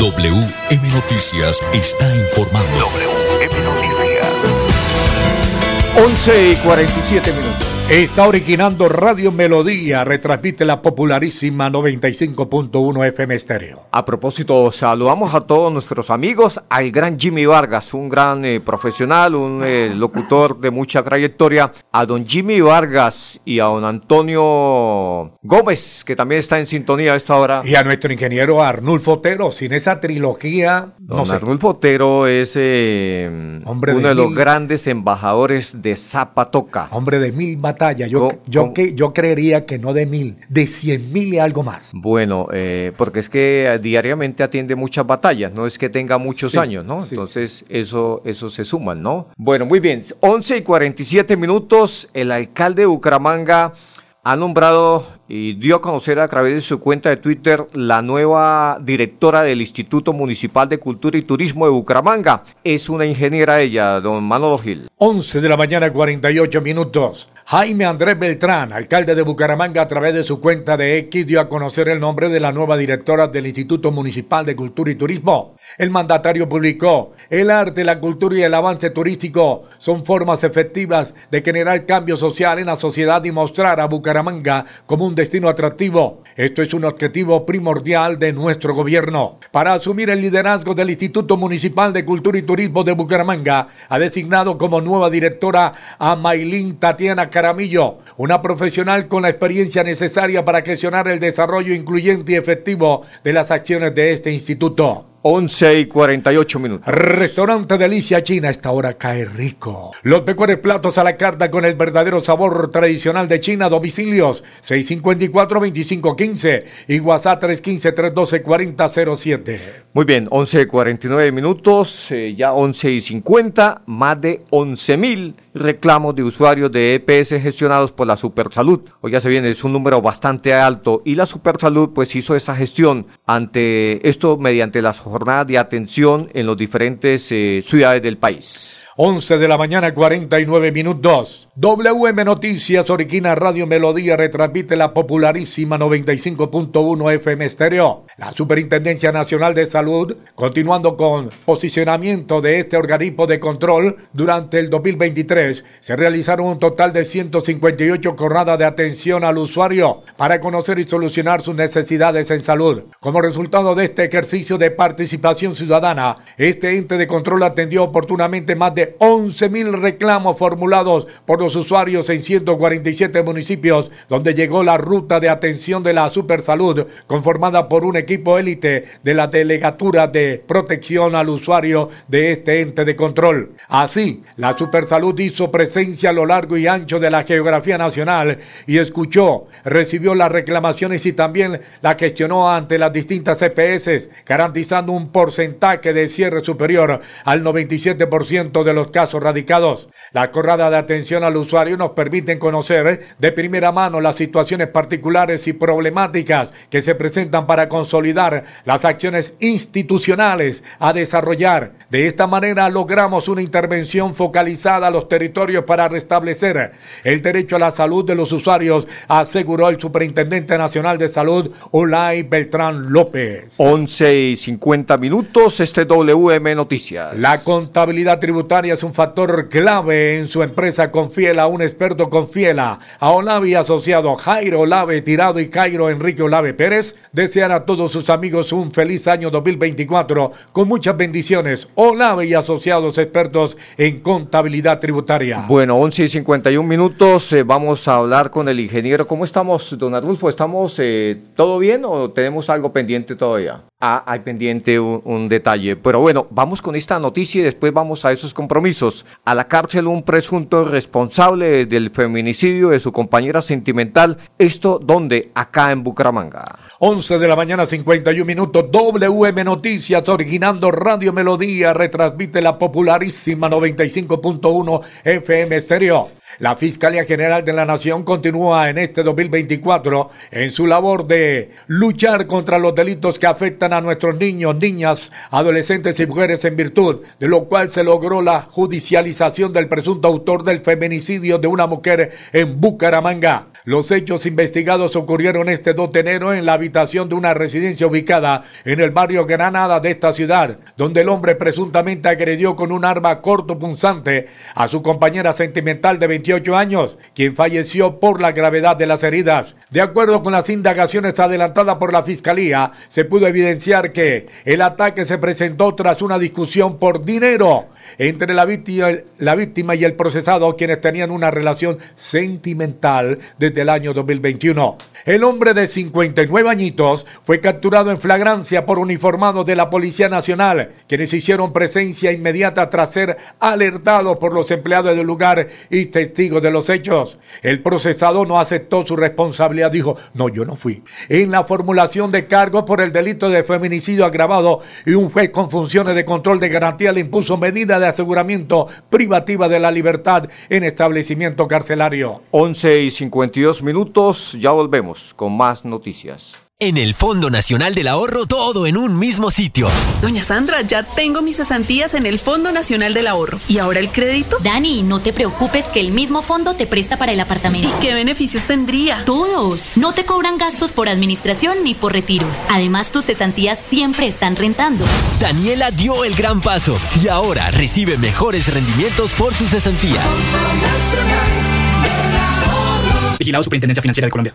WM 0.00 0.92
Noticias 0.92 1.60
está 1.72 2.14
informando. 2.14 2.68
WM 2.70 3.64
Noticias. 3.64 4.26
11 5.96 6.50
y 6.52 6.56
47 6.56 7.32
minutos. 7.32 7.77
Está 7.90 8.28
originando 8.28 8.86
Radio 8.86 9.32
Melodía, 9.32 10.04
retransmite 10.04 10.66
la 10.66 10.82
popularísima 10.82 11.70
95.1 11.70 13.06
FM 13.06 13.34
Estéreo. 13.34 13.86
A 13.90 14.04
propósito, 14.04 14.70
saludamos 14.70 15.32
a 15.32 15.46
todos 15.46 15.72
nuestros 15.72 16.10
amigos, 16.10 16.60
al 16.68 16.90
gran 16.90 17.18
Jimmy 17.18 17.46
Vargas, 17.46 17.94
un 17.94 18.10
gran 18.10 18.44
eh, 18.44 18.60
profesional, 18.60 19.34
un 19.34 19.62
eh, 19.64 19.90
locutor 19.94 20.60
de 20.60 20.70
mucha 20.70 21.02
trayectoria, 21.02 21.72
a 21.90 22.04
don 22.04 22.26
Jimmy 22.26 22.60
Vargas 22.60 23.40
y 23.46 23.58
a 23.58 23.64
don 23.64 23.86
Antonio 23.86 25.38
Gómez, 25.40 26.04
que 26.04 26.14
también 26.14 26.40
está 26.40 26.58
en 26.58 26.66
sintonía 26.66 27.14
a 27.14 27.16
esta 27.16 27.36
hora. 27.36 27.62
Y 27.64 27.74
a 27.74 27.84
nuestro 27.84 28.12
ingeniero 28.12 28.62
Arnulfo 28.62 29.14
Otero, 29.14 29.50
sin 29.50 29.72
esa 29.72 29.98
trilogía, 29.98 30.92
no 30.98 31.16
Don 31.16 31.26
sé. 31.26 31.36
Arnulfo 31.36 31.68
Otero 31.68 32.26
es 32.26 32.52
eh, 32.54 33.62
Hombre 33.64 33.92
uno 33.94 34.08
de 34.08 34.14
de, 34.14 34.14
los 34.14 34.34
grandes 34.34 34.86
embajadores 34.86 35.80
de 35.80 35.96
Zapatoca. 35.96 36.88
Hombre 36.90 37.18
de 37.18 37.32
mil 37.32 37.56
batallas. 37.56 37.77
Yo, 38.08 38.28
yo, 38.46 38.72
que, 38.74 38.94
yo 38.94 39.12
creería 39.12 39.64
que 39.64 39.78
no 39.78 39.92
de 39.92 40.06
mil, 40.06 40.36
de 40.48 40.66
cien 40.66 41.12
mil 41.12 41.32
y 41.34 41.38
algo 41.38 41.62
más. 41.62 41.92
Bueno, 41.94 42.48
eh, 42.52 42.92
porque 42.96 43.20
es 43.20 43.28
que 43.28 43.66
eh, 43.66 43.78
diariamente 43.78 44.42
atiende 44.42 44.74
muchas 44.74 45.06
batallas, 45.06 45.52
no 45.52 45.66
es 45.66 45.78
que 45.78 45.88
tenga 45.88 46.18
muchos 46.18 46.52
Sí, 46.52 46.58
años, 46.58 46.84
¿no? 46.84 47.02
sí, 47.02 47.14
Entonces 47.14 47.64
eso, 47.68 48.22
eso 48.24 48.50
se 48.50 48.64
suman, 48.64 49.02
¿no? 49.02 49.28
Bueno, 49.36 49.64
muy 49.66 49.80
bien, 49.80 50.02
11 50.20 50.56
y 50.58 50.62
47 50.62 51.36
minutos, 51.36 52.08
el 52.14 52.32
alcalde 52.32 52.82
de 52.82 52.86
Bucaramanga 52.86 53.72
ha 54.24 54.36
nombrado 54.36 55.06
y 55.28 55.54
dio 55.54 55.76
a 55.76 55.82
conocer 55.82 56.18
a 56.18 56.28
través 56.28 56.54
de 56.54 56.60
su 56.62 56.80
cuenta 56.80 57.10
de 57.10 57.18
Twitter 57.18 57.66
la 57.74 58.00
nueva 58.00 58.78
directora 58.80 59.42
del 59.42 59.60
Instituto 59.60 60.12
Municipal 60.12 60.68
de 60.68 60.78
Cultura 60.78 61.18
y 61.18 61.22
Turismo 61.22 61.66
de 61.66 61.72
Bucaramanga. 61.72 62.44
Es 62.64 62.88
una 62.88 63.04
ingeniera 63.04 63.60
ella, 63.60 64.00
don 64.00 64.24
Manolo 64.24 64.58
Gil. 64.58 64.88
11 64.96 65.40
de 65.40 65.48
la 65.48 65.56
mañana, 65.56 65.92
48 65.92 66.62
minutos. 66.62 67.30
Jaime 67.44 67.84
Andrés 67.84 68.18
Beltrán, 68.18 68.72
alcalde 68.72 69.14
de 69.14 69.22
Bucaramanga, 69.22 69.82
a 69.82 69.86
través 69.86 70.14
de 70.14 70.24
su 70.24 70.40
cuenta 70.40 70.76
de 70.76 70.98
X, 70.98 71.26
dio 71.26 71.40
a 71.40 71.48
conocer 71.48 71.88
el 71.88 72.00
nombre 72.00 72.28
de 72.28 72.40
la 72.40 72.52
nueva 72.52 72.76
directora 72.76 73.28
del 73.28 73.46
Instituto 73.46 73.90
Municipal 73.90 74.44
de 74.44 74.56
Cultura 74.56 74.90
y 74.90 74.96
Turismo. 74.96 75.56
El 75.76 75.90
mandatario 75.90 76.48
publicó, 76.48 77.12
el 77.30 77.50
arte, 77.50 77.84
la 77.84 78.00
cultura 78.00 78.36
y 78.36 78.42
el 78.42 78.54
avance 78.54 78.90
turístico 78.90 79.64
son 79.78 80.04
formas 80.04 80.44
efectivas 80.44 81.14
de 81.30 81.42
generar 81.42 81.86
cambio 81.86 82.16
social 82.16 82.58
en 82.58 82.66
la 82.66 82.76
sociedad 82.76 83.24
y 83.24 83.32
mostrar 83.32 83.80
a 83.80 83.86
Bucaramanga 83.86 84.66
como 84.86 85.06
un 85.06 85.14
destino 85.18 85.48
atractivo. 85.48 86.22
Esto 86.36 86.62
es 86.62 86.72
un 86.72 86.84
objetivo 86.84 87.44
primordial 87.44 88.18
de 88.18 88.32
nuestro 88.32 88.72
gobierno. 88.72 89.40
Para 89.50 89.74
asumir 89.74 90.08
el 90.08 90.22
liderazgo 90.22 90.72
del 90.72 90.90
Instituto 90.90 91.36
Municipal 91.36 91.92
de 91.92 92.04
Cultura 92.04 92.38
y 92.38 92.42
Turismo 92.42 92.84
de 92.84 92.92
Bucaramanga, 92.92 93.68
ha 93.88 93.98
designado 93.98 94.56
como 94.56 94.80
nueva 94.80 95.10
directora 95.10 95.72
a 95.98 96.14
Maylin 96.14 96.78
Tatiana 96.78 97.28
Caramillo, 97.28 97.98
una 98.16 98.40
profesional 98.40 99.08
con 99.08 99.22
la 99.22 99.30
experiencia 99.30 99.82
necesaria 99.82 100.44
para 100.44 100.62
gestionar 100.62 101.08
el 101.08 101.18
desarrollo 101.18 101.74
incluyente 101.74 102.32
y 102.32 102.36
efectivo 102.36 103.02
de 103.24 103.32
las 103.32 103.50
acciones 103.50 103.94
de 103.94 104.12
este 104.12 104.30
instituto. 104.30 105.06
11 105.22 105.80
y 105.80 105.86
48 105.86 106.58
minutos. 106.60 106.86
Restaurante 106.86 107.76
Delicia 107.76 108.22
China, 108.22 108.50
esta 108.50 108.70
hora 108.70 108.94
cae 108.94 109.24
rico. 109.24 109.90
Los 110.02 110.24
mejores 110.24 110.58
platos 110.58 110.96
a 110.98 111.04
la 111.04 111.16
carta 111.16 111.50
con 111.50 111.64
el 111.64 111.74
verdadero 111.74 112.20
sabor 112.20 112.70
tradicional 112.70 113.26
de 113.26 113.40
China. 113.40 113.68
Domicilios 113.68 114.44
654-2515 114.62 116.62
y 116.86 117.00
WhatsApp 117.00 117.42
315-312-4007. 117.42 119.58
Muy 119.92 120.04
bien, 120.04 120.28
11 120.30 120.60
y 120.60 120.66
49 120.66 121.32
minutos, 121.32 122.08
eh, 122.10 122.36
ya 122.36 122.52
11 122.52 122.92
y 122.92 123.00
50, 123.00 123.82
más 123.86 124.20
de 124.20 124.42
11 124.50 124.96
mil 124.96 125.34
reclamos 125.58 126.14
de 126.14 126.22
usuarios 126.22 126.72
de 126.72 126.94
EPS 126.94 127.40
gestionados 127.42 127.92
por 127.92 128.06
la 128.06 128.16
Supersalud. 128.16 128.80
Hoy 129.00 129.12
ya 129.12 129.20
se 129.20 129.28
viene, 129.28 129.50
es 129.50 129.64
un 129.64 129.72
número 129.72 130.00
bastante 130.00 130.54
alto 130.54 131.02
y 131.04 131.14
la 131.14 131.26
Supersalud 131.26 131.90
pues 131.94 132.14
hizo 132.14 132.34
esa 132.36 132.54
gestión 132.56 133.06
ante 133.26 134.08
esto 134.08 134.36
mediante 134.36 134.82
las 134.82 135.00
jornadas 135.00 135.46
de 135.46 135.58
atención 135.58 136.30
en 136.34 136.46
las 136.46 136.56
diferentes 136.56 137.30
eh, 137.32 137.60
ciudades 137.62 138.02
del 138.02 138.18
país. 138.18 138.78
11 139.00 139.38
de 139.38 139.46
la 139.46 139.56
mañana, 139.56 139.94
49 139.94 140.72
minutos. 140.72 141.46
WM 141.54 142.24
Noticias, 142.24 142.90
Origina 142.90 143.36
Radio 143.36 143.64
Melodía, 143.64 144.16
retransmite 144.16 144.74
la 144.74 144.92
popularísima 144.92 145.78
95.1 145.78 147.14
FM 147.14 147.44
Estéreo. 147.44 148.06
La 148.16 148.32
Superintendencia 148.32 149.12
Nacional 149.12 149.54
de 149.54 149.66
Salud, 149.66 150.16
continuando 150.34 150.96
con 150.96 151.30
posicionamiento 151.44 152.40
de 152.40 152.58
este 152.58 152.76
organismo 152.76 153.28
de 153.28 153.38
control, 153.38 153.98
durante 154.12 154.58
el 154.58 154.68
2023 154.68 155.64
se 155.78 155.94
realizaron 155.94 156.46
un 156.46 156.58
total 156.58 156.92
de 156.92 157.04
158 157.04 158.16
jornadas 158.18 158.58
de 158.58 158.64
atención 158.64 159.22
al 159.22 159.38
usuario 159.38 160.02
para 160.16 160.40
conocer 160.40 160.80
y 160.80 160.84
solucionar 160.84 161.42
sus 161.42 161.54
necesidades 161.54 162.32
en 162.32 162.42
salud. 162.42 162.82
Como 162.98 163.22
resultado 163.22 163.76
de 163.76 163.84
este 163.84 164.02
ejercicio 164.06 164.58
de 164.58 164.72
participación 164.72 165.54
ciudadana, 165.54 166.16
este 166.36 166.76
ente 166.76 166.98
de 166.98 167.06
control 167.06 167.44
atendió 167.44 167.84
oportunamente 167.84 168.56
más 168.56 168.74
de 168.74 168.87
de 168.88 168.96
11 168.98 169.48
mil 169.48 169.72
reclamos 169.72 170.38
formulados 170.38 171.06
por 171.26 171.40
los 171.40 171.54
usuarios 171.56 172.08
en 172.10 172.22
147 172.22 173.22
municipios, 173.22 173.90
donde 174.08 174.34
llegó 174.34 174.62
la 174.62 174.78
ruta 174.78 175.20
de 175.20 175.28
atención 175.28 175.82
de 175.82 175.92
la 175.92 176.08
Supersalud, 176.10 176.86
conformada 177.06 177.68
por 177.68 177.84
un 177.84 177.96
equipo 177.96 178.38
élite 178.38 178.84
de 179.02 179.14
la 179.14 179.26
Delegatura 179.26 180.06
de 180.06 180.42
Protección 180.46 181.16
al 181.16 181.28
Usuario 181.28 181.90
de 182.06 182.32
este 182.32 182.60
ente 182.60 182.84
de 182.84 182.94
control. 182.94 183.50
Así, 183.68 184.22
la 184.36 184.52
Supersalud 184.52 185.18
hizo 185.18 185.50
presencia 185.50 186.10
a 186.10 186.12
lo 186.12 186.24
largo 186.24 186.56
y 186.56 186.66
ancho 186.66 187.00
de 187.00 187.10
la 187.10 187.24
geografía 187.24 187.78
nacional 187.78 188.38
y 188.66 188.78
escuchó, 188.78 189.46
recibió 189.64 190.14
las 190.14 190.30
reclamaciones 190.30 191.04
y 191.06 191.12
también 191.12 191.60
la 191.82 191.96
gestionó 191.96 192.50
ante 192.50 192.78
las 192.78 192.92
distintas 192.92 193.42
EPS, 193.42 194.08
garantizando 194.24 194.92
un 194.92 195.10
porcentaje 195.10 195.92
de 195.92 196.08
cierre 196.08 196.44
superior 196.44 197.00
al 197.24 197.42
97% 197.42 198.62
de 198.62 198.74
los 198.74 198.77
casos 198.86 199.22
radicados. 199.22 199.88
La 200.12 200.30
corrada 200.30 200.70
de 200.70 200.76
atención 200.76 201.24
al 201.24 201.36
usuario 201.36 201.76
nos 201.76 201.90
permite 201.90 202.38
conocer 202.38 203.06
de 203.18 203.32
primera 203.32 203.72
mano 203.72 204.00
las 204.00 204.16
situaciones 204.16 204.68
particulares 204.68 205.46
y 205.48 205.52
problemáticas 205.52 206.50
que 206.70 206.80
se 206.80 206.94
presentan 206.94 207.46
para 207.46 207.68
consolidar 207.68 208.44
las 208.64 208.84
acciones 208.84 209.34
institucionales 209.40 210.64
a 210.78 210.92
desarrollar. 210.92 211.72
De 211.90 212.06
esta 212.06 212.26
manera 212.26 212.68
logramos 212.68 213.28
una 213.28 213.42
intervención 213.42 214.14
focalizada 214.14 214.86
a 214.86 214.90
los 214.90 215.08
territorios 215.08 215.64
para 215.64 215.88
restablecer 215.88 216.72
el 217.04 217.22
derecho 217.22 217.56
a 217.56 217.58
la 217.58 217.70
salud 217.70 218.04
de 218.04 218.14
los 218.14 218.32
usuarios, 218.32 218.86
aseguró 219.08 219.68
el 219.68 219.80
Superintendente 219.80 220.56
Nacional 220.56 220.98
de 220.98 221.08
Salud, 221.08 221.50
Olay 221.70 222.22
Beltrán 222.22 222.92
López. 222.92 223.54
11 223.56 224.18
y 224.18 224.36
50 224.36 224.96
minutos, 224.96 225.60
este 225.60 225.84
WM 225.84 226.54
Noticias. 226.54 227.16
La 227.16 227.42
contabilidad 227.42 228.18
tributaria 228.18 228.57
es 228.66 228.82
un 228.82 228.92
factor 228.92 229.48
clave 229.48 230.18
en 230.18 230.26
su 230.26 230.42
empresa 230.42 230.90
Confiela, 230.90 231.46
un 231.46 231.62
experto 231.62 232.10
Confiela. 232.10 232.80
A 232.98 233.12
Olavi 233.12 233.54
asociado 233.54 234.16
Jairo 234.16 234.60
Olave 234.60 235.00
Tirado 235.00 235.38
y 235.38 235.48
Cairo 235.48 235.88
Enrique 235.88 236.22
Olave 236.22 236.54
Pérez 236.54 236.96
desean 237.12 237.52
a 237.52 237.64
todos 237.64 237.92
sus 237.92 238.10
amigos 238.10 238.52
un 238.52 238.72
feliz 238.72 239.06
año 239.06 239.30
2024 239.30 240.32
con 240.52 240.66
muchas 240.66 240.96
bendiciones. 240.96 241.68
Olave 241.76 242.26
y 242.26 242.34
asociados 242.34 242.98
expertos 242.98 243.56
en 243.76 244.00
contabilidad 244.00 244.80
tributaria. 244.80 245.44
Bueno, 245.46 245.76
11 245.76 246.04
y 246.04 246.08
51 246.08 246.68
minutos, 246.68 247.32
eh, 247.32 247.44
vamos 247.44 247.86
a 247.86 247.96
hablar 247.96 248.30
con 248.30 248.48
el 248.48 248.58
ingeniero. 248.58 249.06
¿Cómo 249.06 249.24
estamos, 249.24 249.78
don 249.78 249.94
Arnulfo? 249.94 250.28
¿Estamos 250.28 250.74
eh, 250.78 251.16
todo 251.36 251.58
bien 251.58 251.84
o 251.84 252.10
tenemos 252.10 252.50
algo 252.50 252.72
pendiente 252.72 253.14
todavía? 253.14 253.67
Ah, 253.80 254.02
hay 254.06 254.18
pendiente 254.20 254.80
un, 254.80 255.28
detalle. 255.28 255.76
Pero 255.76 256.00
bueno, 256.00 256.26
vamos 256.30 256.60
con 256.60 256.74
esta 256.74 256.98
noticia 256.98 257.40
y 257.40 257.44
después 257.44 257.72
vamos 257.72 258.04
a 258.04 258.10
esos 258.10 258.34
compromisos. 258.34 259.06
A 259.24 259.36
la 259.36 259.46
cárcel 259.46 259.86
un 259.86 260.02
presunto 260.02 260.64
responsable 260.64 261.64
del 261.64 261.90
feminicidio 261.90 262.70
de 262.70 262.80
su 262.80 262.90
compañera 262.90 263.40
sentimental. 263.40 264.18
¿Esto 264.36 264.80
dónde? 264.82 265.30
Acá 265.32 265.70
en 265.70 265.84
Bucaramanga. 265.84 266.58
11 266.80 267.20
de 267.20 267.28
la 267.28 267.36
mañana, 267.36 267.66
51 267.66 268.24
minutos. 268.24 268.64
WM 268.68 269.44
Noticias, 269.44 270.08
originando 270.08 270.72
Radio 270.72 271.12
Melodía, 271.12 271.72
retransmite 271.72 272.42
la 272.42 272.58
popularísima 272.58 273.48
95.1 273.48 274.80
FM 275.04 275.54
Estéreo. 275.54 276.08
La 276.38 276.54
Fiscalía 276.54 277.04
General 277.04 277.44
de 277.44 277.52
la 277.52 277.64
Nación 277.64 278.04
continúa 278.04 278.70
en 278.70 278.78
este 278.78 279.02
2024 279.02 280.10
en 280.30 280.52
su 280.52 280.68
labor 280.68 281.06
de 281.06 281.50
luchar 281.66 282.28
contra 282.28 282.58
los 282.58 282.76
delitos 282.76 283.18
que 283.18 283.26
afectan 283.26 283.72
a 283.72 283.80
nuestros 283.80 284.16
niños, 284.18 284.54
niñas, 284.54 285.10
adolescentes 285.30 285.98
y 285.98 286.06
mujeres 286.06 286.44
en 286.44 286.54
virtud 286.54 287.00
de 287.18 287.26
lo 287.26 287.46
cual 287.46 287.70
se 287.70 287.82
logró 287.82 288.22
la 288.22 288.42
judicialización 288.42 289.52
del 289.52 289.68
presunto 289.68 290.06
autor 290.06 290.44
del 290.44 290.60
feminicidio 290.60 291.38
de 291.38 291.48
una 291.48 291.66
mujer 291.66 292.12
en 292.32 292.60
Bucaramanga. 292.60 293.46
Los 293.64 293.90
hechos 293.90 294.24
investigados 294.24 294.96
ocurrieron 294.96 295.48
este 295.48 295.74
2 295.74 295.90
de 295.90 296.00
enero 296.00 296.32
en 296.32 296.46
la 296.46 296.54
habitación 296.54 297.08
de 297.08 297.16
una 297.16 297.34
residencia 297.34 297.86
ubicada 297.86 298.44
en 298.64 298.80
el 298.80 298.92
barrio 298.92 299.26
Granada 299.26 299.80
de 299.80 299.90
esta 299.90 300.12
ciudad, 300.12 300.58
donde 300.76 301.02
el 301.02 301.08
hombre 301.08 301.34
presuntamente 301.34 302.08
agredió 302.08 302.56
con 302.56 302.72
un 302.72 302.84
arma 302.84 303.20
corto 303.20 303.58
punzante 303.58 304.26
a 304.54 304.68
su 304.68 304.82
compañera 304.82 305.32
sentimental 305.32 305.98
de 305.98 306.06
28 306.18 306.56
años, 306.56 306.98
quien 307.14 307.36
falleció 307.36 308.00
por 308.00 308.20
la 308.20 308.32
gravedad 308.32 308.76
de 308.76 308.86
las 308.86 309.02
heridas. 309.04 309.54
De 309.70 309.80
acuerdo 309.80 310.22
con 310.22 310.32
las 310.32 310.50
indagaciones 310.50 311.18
adelantadas 311.20 311.76
por 311.76 311.92
la 311.92 312.02
Fiscalía, 312.02 312.72
se 312.88 313.04
pudo 313.04 313.26
evidenciar 313.26 313.92
que 313.92 314.26
el 314.44 314.62
ataque 314.62 315.04
se 315.04 315.18
presentó 315.18 315.74
tras 315.74 316.02
una 316.02 316.18
discusión 316.18 316.78
por 316.78 317.04
dinero 317.04 317.66
entre 317.96 318.34
la 318.34 318.44
víctima, 318.44 318.88
la 319.18 319.74
y 319.74 319.84
el 319.84 319.94
procesado, 319.94 320.56
quienes 320.56 320.80
tenían 320.80 321.10
una 321.10 321.30
relación 321.30 321.78
sentimental 321.96 323.18
desde 323.38 323.62
el 323.62 323.68
año 323.68 323.94
2021. 323.94 324.76
El 325.04 325.24
hombre 325.24 325.54
de 325.54 325.66
59 325.66 326.50
añitos 326.50 327.06
fue 327.24 327.40
capturado 327.40 327.90
en 327.90 328.00
flagrancia 328.00 328.66
por 328.66 328.78
uniformados 328.78 329.46
de 329.46 329.56
la 329.56 329.70
Policía 329.70 330.08
Nacional, 330.08 330.72
quienes 330.86 331.12
hicieron 331.14 331.52
presencia 331.52 332.12
inmediata 332.12 332.68
tras 332.68 332.92
ser 332.92 333.16
alertados 333.38 334.18
por 334.18 334.32
los 334.32 334.50
empleados 334.50 334.96
del 334.96 335.06
lugar 335.06 335.48
y 335.70 335.86
testigos 335.86 336.42
de 336.42 336.50
los 336.50 336.68
hechos. 336.68 337.18
El 337.42 337.62
procesado 337.62 338.24
no 338.26 338.38
aceptó 338.38 338.86
su 338.86 338.96
responsabilidad, 338.96 339.70
dijo, 339.70 339.96
no, 340.14 340.28
yo 340.28 340.44
no 340.44 340.56
fui. 340.56 340.82
En 341.08 341.30
la 341.30 341.44
formulación 341.44 342.10
de 342.10 342.26
cargos 342.26 342.64
por 342.64 342.80
el 342.80 342.92
delito 342.92 343.28
de 343.28 343.42
feminicidio 343.42 344.04
agravado 344.04 344.60
y 344.84 344.92
un 344.92 345.10
juez 345.10 345.30
con 345.30 345.50
funciones 345.50 345.94
de 345.94 346.04
control 346.04 346.40
de 346.40 346.48
garantía 346.48 346.92
le 346.92 347.00
impuso 347.00 347.36
medida 347.36 347.77
de 347.78 347.86
aseguramiento 347.86 348.68
privativa 348.90 349.48
de 349.48 349.58
la 349.58 349.70
libertad 349.70 350.28
en 350.48 350.64
establecimiento 350.64 351.46
carcelario. 351.46 352.22
11 352.30 352.82
y 352.82 352.90
52 352.90 353.62
minutos, 353.62 354.32
ya 354.40 354.50
volvemos 354.50 355.14
con 355.14 355.36
más 355.36 355.64
noticias. 355.64 356.47
En 356.60 356.76
el 356.76 356.92
Fondo 356.94 357.30
Nacional 357.30 357.72
del 357.76 357.86
Ahorro, 357.86 358.26
todo 358.26 358.66
en 358.66 358.76
un 358.76 358.98
mismo 358.98 359.30
sitio. 359.30 359.68
Doña 360.02 360.24
Sandra, 360.24 360.62
ya 360.62 360.82
tengo 360.82 361.22
mis 361.22 361.36
cesantías 361.36 361.94
en 361.94 362.04
el 362.04 362.18
Fondo 362.18 362.50
Nacional 362.50 362.94
del 362.94 363.06
Ahorro. 363.06 363.38
¿Y 363.46 363.58
ahora 363.58 363.78
el 363.78 363.92
crédito? 363.92 364.38
Dani, 364.42 364.82
no 364.82 364.98
te 364.98 365.12
preocupes 365.12 365.66
que 365.66 365.78
el 365.78 365.92
mismo 365.92 366.20
fondo 366.20 366.54
te 366.54 366.66
presta 366.66 366.96
para 366.96 367.12
el 367.12 367.20
apartamento. 367.20 367.68
¿Y 367.68 367.80
qué 367.80 367.94
beneficios 367.94 368.42
tendría? 368.42 369.04
Todos. 369.04 369.76
No 369.76 369.92
te 369.92 370.04
cobran 370.04 370.36
gastos 370.36 370.72
por 370.72 370.88
administración 370.88 371.62
ni 371.62 371.76
por 371.76 371.92
retiros. 371.92 372.38
Además, 372.48 372.90
tus 372.90 373.04
cesantías 373.04 373.60
siempre 373.70 374.08
están 374.08 374.34
rentando. 374.34 374.84
Daniela 375.20 375.70
dio 375.70 376.02
el 376.02 376.16
gran 376.16 376.40
paso 376.40 376.76
y 377.00 377.06
ahora 377.06 377.52
recibe 377.52 377.98
mejores 377.98 378.52
rendimientos 378.52 379.12
por 379.12 379.32
sus 379.32 379.50
cesantías. 379.50 380.04
Vigilado 383.16 383.44
Superintendencia 383.44 383.80
Financiera 383.80 384.06
de 384.06 384.10
Colombia. 384.10 384.34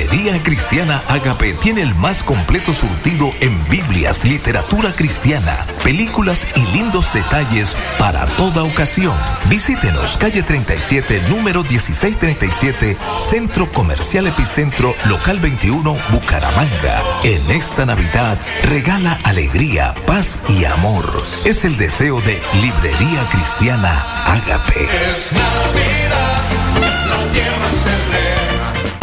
Librería 0.00 0.42
Cristiana 0.42 1.02
Agape 1.08 1.52
tiene 1.52 1.82
el 1.82 1.94
más 1.94 2.22
completo 2.22 2.72
surtido 2.72 3.34
en 3.40 3.68
Biblias, 3.68 4.24
literatura 4.24 4.92
cristiana, 4.92 5.66
películas 5.84 6.46
y 6.56 6.60
lindos 6.74 7.12
detalles 7.12 7.76
para 7.98 8.24
toda 8.24 8.62
ocasión. 8.62 9.14
Visítenos 9.50 10.16
calle 10.16 10.42
37, 10.42 11.24
número 11.28 11.62
1637, 11.64 12.96
Centro 13.16 13.70
Comercial 13.70 14.26
Epicentro, 14.26 14.94
local 15.04 15.38
21, 15.38 15.94
Bucaramanga. 16.12 17.02
En 17.22 17.50
esta 17.50 17.84
Navidad, 17.84 18.38
regala 18.62 19.18
alegría, 19.24 19.94
paz 20.06 20.38
y 20.48 20.64
amor. 20.64 21.04
Es 21.44 21.66
el 21.66 21.76
deseo 21.76 22.22
de 22.22 22.40
Librería 22.62 23.28
Cristiana 23.30 24.24
Agape. 24.24 24.88
Es 25.14 25.32
Navidad. 25.32 26.00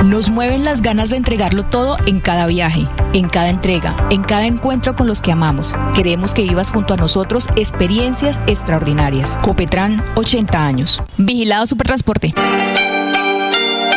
Nos 0.05 0.29
mueven 0.29 0.63
las 0.63 0.81
ganas 0.81 1.09
de 1.09 1.17
entregarlo 1.17 1.63
todo 1.63 1.97
en 2.05 2.19
cada 2.19 2.45
viaje, 2.45 2.87
en 3.13 3.27
cada 3.27 3.49
entrega, 3.49 3.95
en 4.09 4.23
cada 4.23 4.45
encuentro 4.45 4.95
con 4.95 5.07
los 5.07 5.21
que 5.21 5.31
amamos. 5.31 5.73
Queremos 5.95 6.33
que 6.33 6.43
vivas 6.43 6.71
junto 6.71 6.93
a 6.93 6.97
nosotros 6.97 7.49
experiencias 7.55 8.39
extraordinarias. 8.47 9.37
Copetran, 9.41 10.03
80 10.15 10.65
años. 10.65 11.03
Vigilado 11.17 11.65
Supertransporte. 11.65 12.33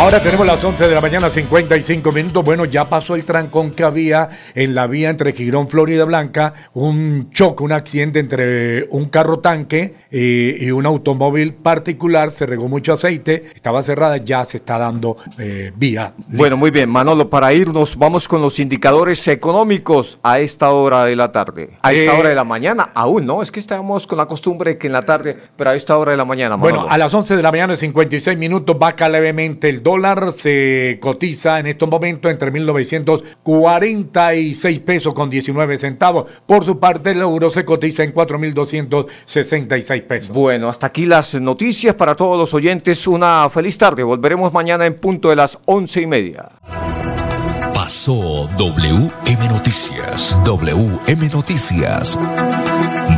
Ahora 0.00 0.18
tenemos 0.22 0.46
las 0.46 0.64
11 0.64 0.88
de 0.88 0.94
la 0.94 1.02
mañana, 1.02 1.28
55 1.28 2.10
minutos. 2.10 2.42
Bueno, 2.42 2.64
ya 2.64 2.88
pasó 2.88 3.16
el 3.16 3.24
trancón 3.26 3.70
que 3.72 3.84
había 3.84 4.30
en 4.54 4.74
la 4.74 4.86
vía 4.86 5.10
entre 5.10 5.34
Girón, 5.34 5.68
Florida 5.68 6.06
Blanca. 6.06 6.54
Un 6.72 7.28
choque, 7.30 7.62
un 7.62 7.72
accidente 7.72 8.18
entre 8.18 8.84
un 8.92 9.10
carro 9.10 9.40
tanque 9.40 9.96
y, 10.10 10.64
y 10.64 10.70
un 10.70 10.86
automóvil 10.86 11.52
particular. 11.52 12.30
Se 12.30 12.46
regó 12.46 12.66
mucho 12.66 12.94
aceite, 12.94 13.50
estaba 13.54 13.82
cerrada, 13.82 14.16
ya 14.16 14.42
se 14.46 14.56
está 14.56 14.78
dando 14.78 15.18
eh, 15.38 15.70
vía. 15.76 16.14
Bueno, 16.28 16.56
muy 16.56 16.70
bien, 16.70 16.88
Manolo, 16.88 17.28
para 17.28 17.52
irnos, 17.52 17.98
vamos 17.98 18.26
con 18.26 18.40
los 18.40 18.58
indicadores 18.58 19.28
económicos 19.28 20.18
a 20.22 20.40
esta 20.40 20.70
hora 20.70 21.04
de 21.04 21.14
la 21.14 21.30
tarde. 21.30 21.76
A 21.82 21.92
esta 21.92 22.14
Eh, 22.14 22.18
hora 22.18 22.30
de 22.30 22.34
la 22.34 22.44
mañana, 22.44 22.90
aún, 22.94 23.26
¿no? 23.26 23.42
Es 23.42 23.52
que 23.52 23.60
estamos 23.60 24.06
con 24.06 24.16
la 24.16 24.24
costumbre 24.24 24.78
que 24.78 24.86
en 24.86 24.94
la 24.94 25.02
tarde, 25.02 25.36
pero 25.58 25.70
a 25.70 25.74
esta 25.74 25.98
hora 25.98 26.12
de 26.12 26.16
la 26.16 26.24
mañana, 26.24 26.56
Manolo. 26.56 26.78
Bueno, 26.78 26.90
a 26.90 26.96
las 26.96 27.12
11 27.12 27.36
de 27.36 27.42
la 27.42 27.50
mañana, 27.52 27.76
56 27.76 28.38
minutos, 28.38 28.78
baja 28.78 29.06
levemente 29.06 29.68
el 29.68 29.82
dólar, 29.90 30.32
se 30.32 30.98
cotiza 31.00 31.58
en 31.58 31.66
estos 31.66 31.88
momentos 31.88 32.30
entre 32.30 32.50
1946 32.50 34.80
pesos 34.80 35.14
con 35.14 35.30
19 35.30 35.78
centavos. 35.78 36.30
Por 36.46 36.64
su 36.64 36.78
parte, 36.78 37.10
el 37.10 37.20
euro 37.20 37.50
se 37.50 37.64
cotiza 37.64 38.04
en 38.04 38.14
4.266 38.14 40.02
pesos. 40.02 40.30
Bueno, 40.30 40.68
hasta 40.68 40.86
aquí 40.86 41.06
las 41.06 41.34
noticias 41.34 41.94
para 41.94 42.14
todos 42.14 42.38
los 42.38 42.54
oyentes. 42.54 43.06
Una 43.06 43.48
feliz 43.50 43.76
tarde. 43.78 44.02
Volveremos 44.02 44.52
mañana 44.52 44.86
en 44.86 44.94
punto 44.94 45.30
de 45.30 45.36
las 45.36 45.58
once 45.66 46.00
y 46.00 46.06
media. 46.06 46.48
Pasó 47.74 48.48
WM 48.56 49.48
Noticias. 49.48 50.38
WM 50.44 51.28
Noticias. 51.32 52.18